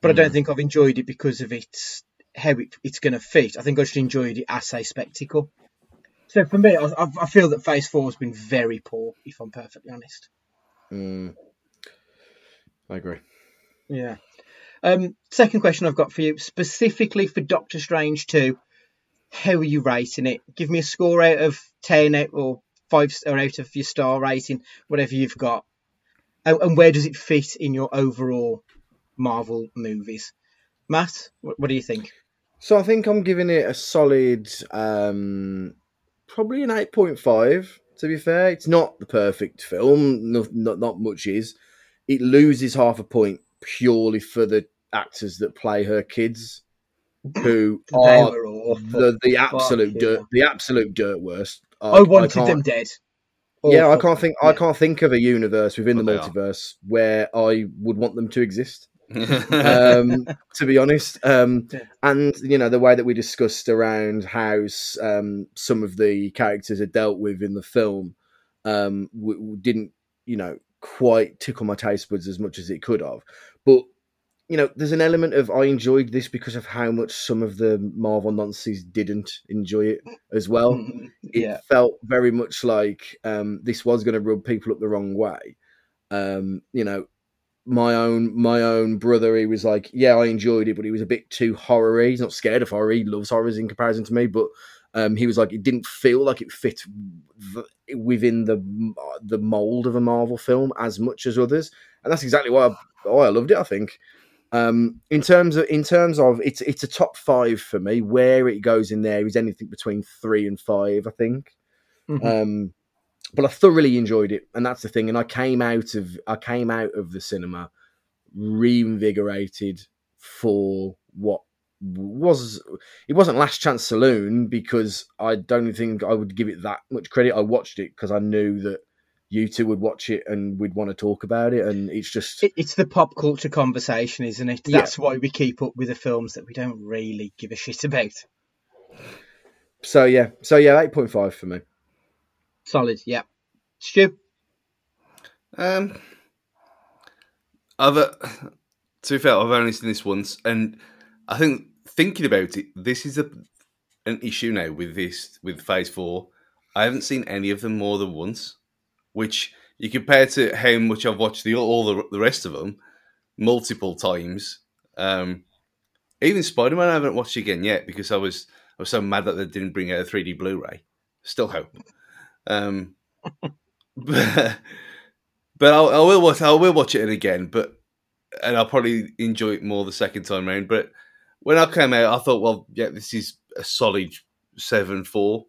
[0.00, 0.10] But mm.
[0.12, 0.32] I don't hmm.
[0.34, 2.04] think I've enjoyed it because of its
[2.36, 3.56] how it, it's going to fit.
[3.58, 5.50] I think I just enjoyed it as a spectacle.
[6.28, 6.90] So for me, I,
[7.20, 10.28] I feel that Phase Four has been very poor, if I'm perfectly honest.
[10.92, 11.34] Mm,
[12.90, 13.18] I agree.
[13.88, 14.16] Yeah.
[14.82, 18.58] Um, second question I've got for you, specifically for Doctor Strange 2,
[19.30, 20.40] how are you rating it?
[20.54, 22.60] Give me a score out of 10 out or
[22.90, 25.64] 5 or out of your star rating, whatever you've got.
[26.44, 28.62] And, where does it fit in your overall
[29.16, 30.32] Marvel movies?
[30.88, 32.10] Matt, what, do you think?
[32.58, 35.74] So I think I'm giving it a solid um,
[36.26, 41.26] probably an 8.5 to be fair it's not the perfect film not, not, not much
[41.26, 41.54] is
[42.08, 46.62] it loses half a point purely for the actors that play her kids
[47.42, 50.26] who are the, the absolute Fuck, dirt yeah.
[50.32, 52.88] the absolute dirt worst I, I wanted I them dead
[53.64, 54.36] yeah, I can't think.
[54.42, 54.50] Yeah.
[54.50, 58.28] I can't think of a universe within well, the multiverse where I would want them
[58.30, 61.18] to exist um, to be honest.
[61.24, 61.80] Um, yeah.
[62.02, 64.66] And you know the way that we discussed around how
[65.02, 68.14] um, some of the characters are dealt with in the film
[68.64, 69.92] um, w- w- didn't,
[70.26, 73.20] you know, quite tickle my taste buds as much as it could have.
[73.64, 73.84] But
[74.48, 77.56] you know, there's an element of I enjoyed this because of how much some of
[77.56, 80.00] the Marvel nonsense didn't enjoy it
[80.32, 80.78] as well.
[81.22, 81.56] yeah.
[81.56, 85.14] It felt very much like um, this was going to rub people up the wrong
[85.14, 85.56] way.
[86.10, 87.06] Um, you know,
[87.66, 91.00] my own my own brother, he was like, yeah, I enjoyed it, but he was
[91.00, 92.92] a bit too horror He's not scared of horror.
[92.92, 94.46] He loves horrors in comparison to me, but
[94.92, 96.82] um, he was like, it didn't feel like it fit
[97.96, 98.62] within the
[99.22, 101.70] the mold of a Marvel film as much as others,
[102.04, 102.74] and that's exactly why I,
[103.04, 103.56] why I loved it.
[103.56, 103.98] I think.
[104.54, 108.00] Um, in terms of in terms of it's it's a top five for me.
[108.02, 111.50] Where it goes in there is anything between three and five, I think.
[112.08, 112.24] Mm-hmm.
[112.24, 112.74] Um,
[113.34, 115.08] but I thoroughly enjoyed it, and that's the thing.
[115.08, 117.68] And I came out of I came out of the cinema
[118.36, 119.80] reinvigorated
[120.18, 121.40] for what
[121.80, 122.62] was
[123.08, 127.10] it wasn't last chance saloon because I don't think I would give it that much
[127.10, 127.34] credit.
[127.34, 128.78] I watched it because I knew that
[129.34, 132.44] you two would watch it and we'd want to talk about it, and it's just
[132.56, 134.62] it's the pop culture conversation, isn't it?
[134.64, 135.04] That's yeah.
[135.04, 138.12] why we keep up with the films that we don't really give a shit about.
[139.82, 141.60] So yeah, so yeah, eight point five for me.
[142.64, 143.22] Solid, yeah.
[143.80, 144.16] Stu?
[145.58, 146.00] Um,
[147.78, 148.12] I've, uh,
[149.02, 150.78] to be fair, I've only seen this once, and
[151.28, 153.28] I think thinking about it, this is a
[154.06, 156.28] an issue now with this with Phase Four.
[156.76, 158.56] I haven't seen any of them more than once,
[159.14, 162.76] which you compare to how much I've watched the all the, the rest of them
[163.38, 164.60] multiple times.
[164.96, 165.44] Um,
[166.20, 168.46] even Spider Man, I haven't watched again yet because I was
[168.78, 170.82] I was so mad that they didn't bring out a 3D Blu-ray.
[171.22, 171.74] Still hope.
[172.46, 172.96] Um,
[173.96, 174.58] but
[175.58, 177.46] but I'll, I will watch I will watch it again.
[177.46, 177.78] But
[178.42, 180.68] and I'll probably enjoy it more the second time round.
[180.68, 180.90] But
[181.40, 184.14] when I came out, I thought, well, yeah, this is a solid
[184.56, 185.46] seven four.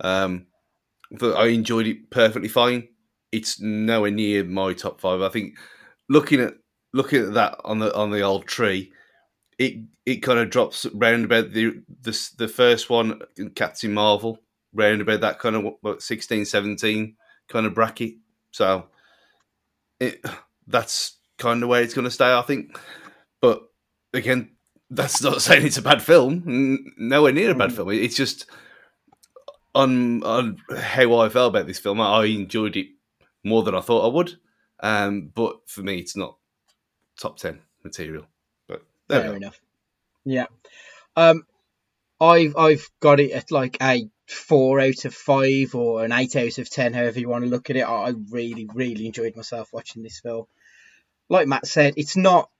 [0.00, 0.46] Um,
[1.20, 2.88] I enjoyed it perfectly fine.
[3.32, 5.22] It's nowhere near my top five.
[5.22, 5.58] I think
[6.08, 6.54] looking at
[6.92, 8.92] looking at that on the on the old tree,
[9.58, 9.76] it
[10.06, 13.20] it kind of drops round about the the, the first one,
[13.54, 14.38] Captain Marvel,
[14.74, 17.16] round about that kind of what, 16, 17
[17.48, 18.14] kind of bracket.
[18.50, 18.86] So
[20.00, 20.24] it
[20.66, 22.78] that's kind of where it's going to stay, I think.
[23.40, 23.62] But
[24.12, 24.50] again,
[24.90, 26.92] that's not saying it's a bad film.
[26.96, 27.76] Nowhere near a bad mm.
[27.76, 27.90] film.
[27.90, 28.46] It's just
[29.74, 32.00] on on how I felt about this film.
[32.00, 32.88] I enjoyed it
[33.44, 34.36] more than I thought I would.
[34.80, 36.36] Um, but for me, it's not
[37.18, 38.26] top ten material.
[38.66, 39.60] But fair enough.
[40.24, 40.46] Yeah.
[41.16, 41.46] Um,
[42.20, 46.58] I've I've got it at like a four out of five or an eight out
[46.58, 47.82] of ten, however you want to look at it.
[47.82, 50.46] I really, really enjoyed myself watching this film.
[51.28, 52.50] Like Matt said, it's not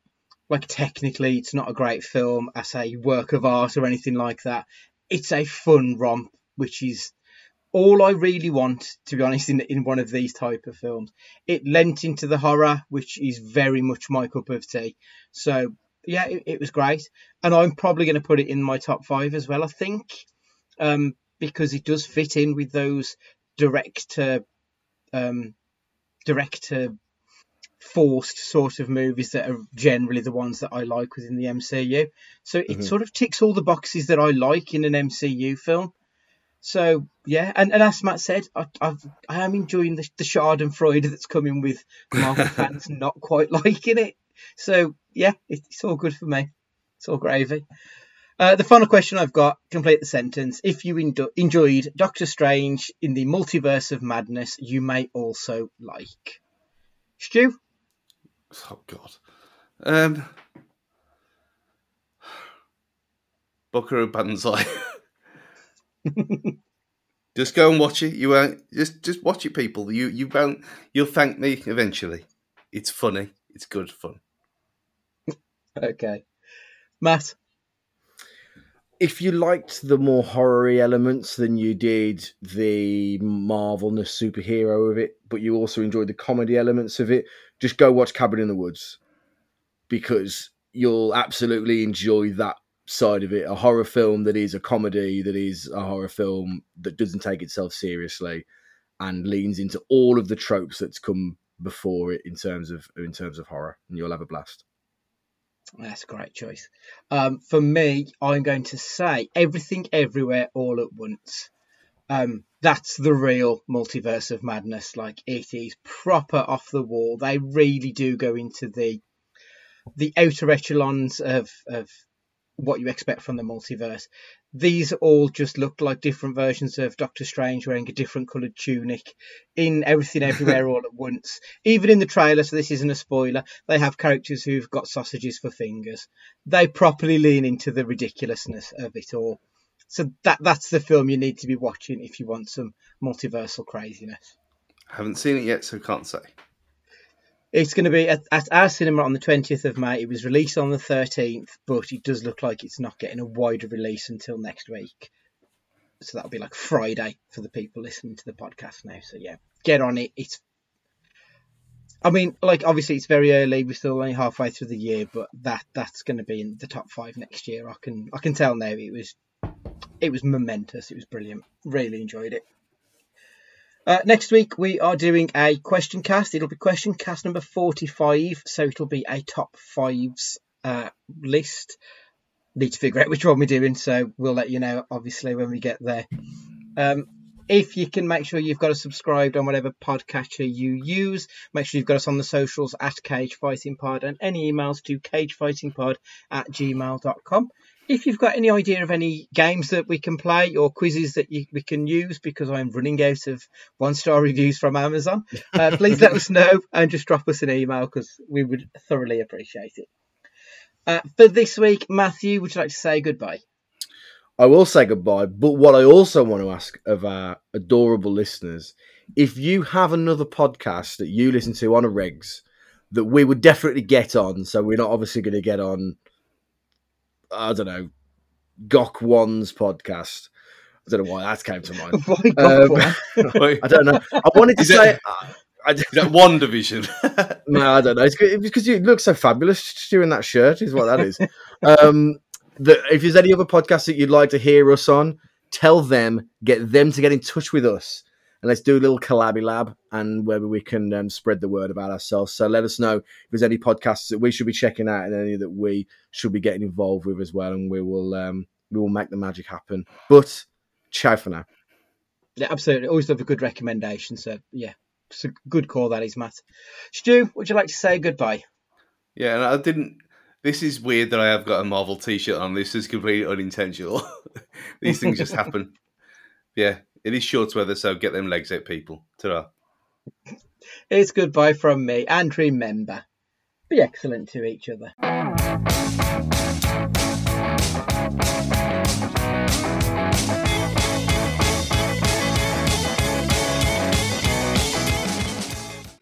[0.49, 4.43] like technically it's not a great film as a work of art or anything like
[4.43, 4.67] that.
[5.09, 7.13] It's a fun romp, which is
[7.73, 11.11] all I really want, to be honest, in in one of these type of films.
[11.47, 14.97] It lent into the horror, which is very much my cup of tea.
[15.31, 15.75] So
[16.07, 17.09] yeah, it, it was great,
[17.43, 19.65] and I'm probably going to put it in my top five as well.
[19.65, 20.07] I think,
[20.79, 23.17] um, because it does fit in with those
[23.57, 24.45] director, to,
[25.13, 25.55] um,
[26.25, 26.99] direct to
[27.83, 32.09] forced sort of movies that are generally the ones that I like within the MCU.
[32.45, 32.83] So it mm-hmm.
[32.83, 35.93] sort of ticks all the boxes that I like in an MCU film.
[36.65, 41.11] So yeah, and, and as Matt said, I, I've, I am enjoying the, the Schadenfreude
[41.11, 41.85] that's coming with
[42.15, 44.15] Marvel fans not quite liking it.
[44.57, 46.51] So yeah, it's all good for me.
[46.99, 47.67] It's all gravy.
[48.39, 50.61] Uh, the final question I've got, complete the sentence.
[50.63, 50.97] If you
[51.37, 56.41] enjoyed Doctor Strange in the Multiverse of Madness, you may also like.
[57.19, 57.59] Stu?
[58.71, 59.17] Oh, God.
[59.83, 60.25] Um,
[63.73, 64.65] Buckaroo Banzai.
[67.37, 68.15] just go and watch it.
[68.15, 69.91] You won't just just watch it, people.
[69.93, 70.65] You you won't.
[70.93, 72.25] You'll thank me eventually.
[72.73, 73.31] It's funny.
[73.55, 74.21] It's good fun.
[75.83, 76.25] okay,
[77.01, 77.35] Matt.
[79.01, 85.17] If you liked the more horror elements than you did the Marvelness superhero of it,
[85.29, 87.25] but you also enjoyed the comedy elements of it,
[87.59, 88.99] just go watch Cabin in the Woods
[89.89, 92.57] because you'll absolutely enjoy that
[92.87, 96.63] side of it a horror film that is a comedy that is a horror film
[96.81, 98.45] that doesn't take itself seriously
[98.99, 103.13] and leans into all of the tropes that's come before it in terms of in
[103.13, 104.65] terms of horror and you'll have a blast.
[105.79, 106.69] That's a great choice.
[107.11, 111.51] Um, for me i'm going to say everything everywhere all at once.
[112.09, 114.97] Um, that's the real multiverse of madness.
[114.97, 117.17] Like it is proper off the wall.
[117.17, 119.01] They really do go into the
[119.97, 121.91] the outer echelons of of
[122.57, 124.09] what you expect from the multiverse.
[124.55, 129.15] These all just look like different versions of Doctor Strange wearing a different coloured tunic
[129.57, 131.41] in everything everywhere all at once.
[131.65, 135.39] Even in the trailer, so this isn't a spoiler, they have characters who've got sausages
[135.39, 136.07] for fingers.
[136.47, 139.41] They properly lean into the ridiculousness of it all.
[139.89, 142.73] So that that's the film you need to be watching if you want some
[143.03, 144.39] multiversal craziness.
[144.91, 146.21] I haven't seen it yet, so can't say.
[147.53, 150.01] It's going to be at, at, our cinema on the 20th of May.
[150.01, 153.27] It was released on the 13th, but it does look like it's not getting a
[153.27, 155.11] wider release until next week.
[156.01, 158.99] So that'll be like Friday for the people listening to the podcast now.
[159.03, 160.13] So yeah, get on it.
[160.17, 160.41] It's,
[162.03, 163.65] I mean, like obviously it's very early.
[163.65, 166.67] We're still only halfway through the year, but that that's going to be in the
[166.67, 167.69] top five next year.
[167.69, 168.67] I can I can tell now.
[168.67, 169.15] It was
[170.01, 170.91] it was momentous.
[170.91, 171.45] It was brilliant.
[171.65, 172.43] Really enjoyed it.
[173.85, 176.35] Uh, next week we are doing a question cast.
[176.35, 181.79] It'll be question cast number 45, so it'll be a top fives uh, list.
[182.55, 185.51] Need to figure out which one we're doing, so we'll let you know obviously when
[185.51, 186.07] we get there.
[186.77, 187.07] Um,
[187.49, 191.67] if you can make sure you've got us subscribed on whatever podcatcher you use, make
[191.67, 195.01] sure you've got us on the socials at Cage Fighting Pod and any emails to
[195.01, 195.97] cagefightingpod
[196.31, 197.49] at gmail.com
[197.89, 201.31] if you've got any idea of any games that we can play or quizzes that
[201.31, 203.47] you, we can use, because I'm running out of
[203.79, 207.51] one star reviews from Amazon, uh, please let us know and just drop us an
[207.51, 209.89] email because we would thoroughly appreciate it.
[210.87, 213.41] Uh, for this week, Matthew, would you like to say goodbye?
[214.39, 218.75] I will say goodbye, but what I also want to ask of our adorable listeners
[219.15, 222.41] if you have another podcast that you listen to on a regs
[222.93, 225.97] that we would definitely get on, so we're not obviously going to get on
[227.33, 227.89] I don't know,
[228.69, 230.29] Gok Wan's podcast.
[230.87, 232.03] I don't know why that came to mind.
[232.07, 234.01] why um, I don't know.
[234.13, 234.99] I wanted to say.
[235.65, 236.87] I, that one division.
[237.47, 238.03] no, I don't know.
[238.03, 240.61] It's because you look so fabulous doing that shirt.
[240.61, 241.19] Is what that is.
[241.63, 242.19] um,
[242.59, 245.19] the, if there's any other podcasts that you'd like to hear us on,
[245.53, 248.03] tell them, get them to get in touch with us,
[248.43, 251.71] and let's do a little collabby lab and whether we can um, spread the word
[251.71, 252.33] about ourselves.
[252.33, 255.15] So let us know if there's any podcasts that we should be checking out and
[255.15, 258.81] any that we should be getting involved with as well, and we will um, we
[258.81, 259.85] will make the magic happen.
[260.09, 260.45] But
[260.91, 261.45] ciao for now.
[262.37, 262.89] Yeah, absolutely.
[262.89, 264.17] Always love a good recommendation.
[264.17, 264.73] So yeah,
[265.11, 266.35] it's a good call that is, Matt.
[266.91, 268.43] Stu, would you like to say goodbye?
[269.15, 269.99] Yeah, and I didn't.
[270.43, 272.55] This is weird that I have got a Marvel T-shirt on.
[272.55, 274.03] This is completely unintentional.
[274.81, 275.75] These things just happen.
[276.57, 279.05] Yeah, it is short weather, so get them legs out, people.
[279.19, 279.47] Ta-ra.
[280.91, 283.05] It's goodbye from me, and remember,
[283.69, 284.93] be excellent to each other.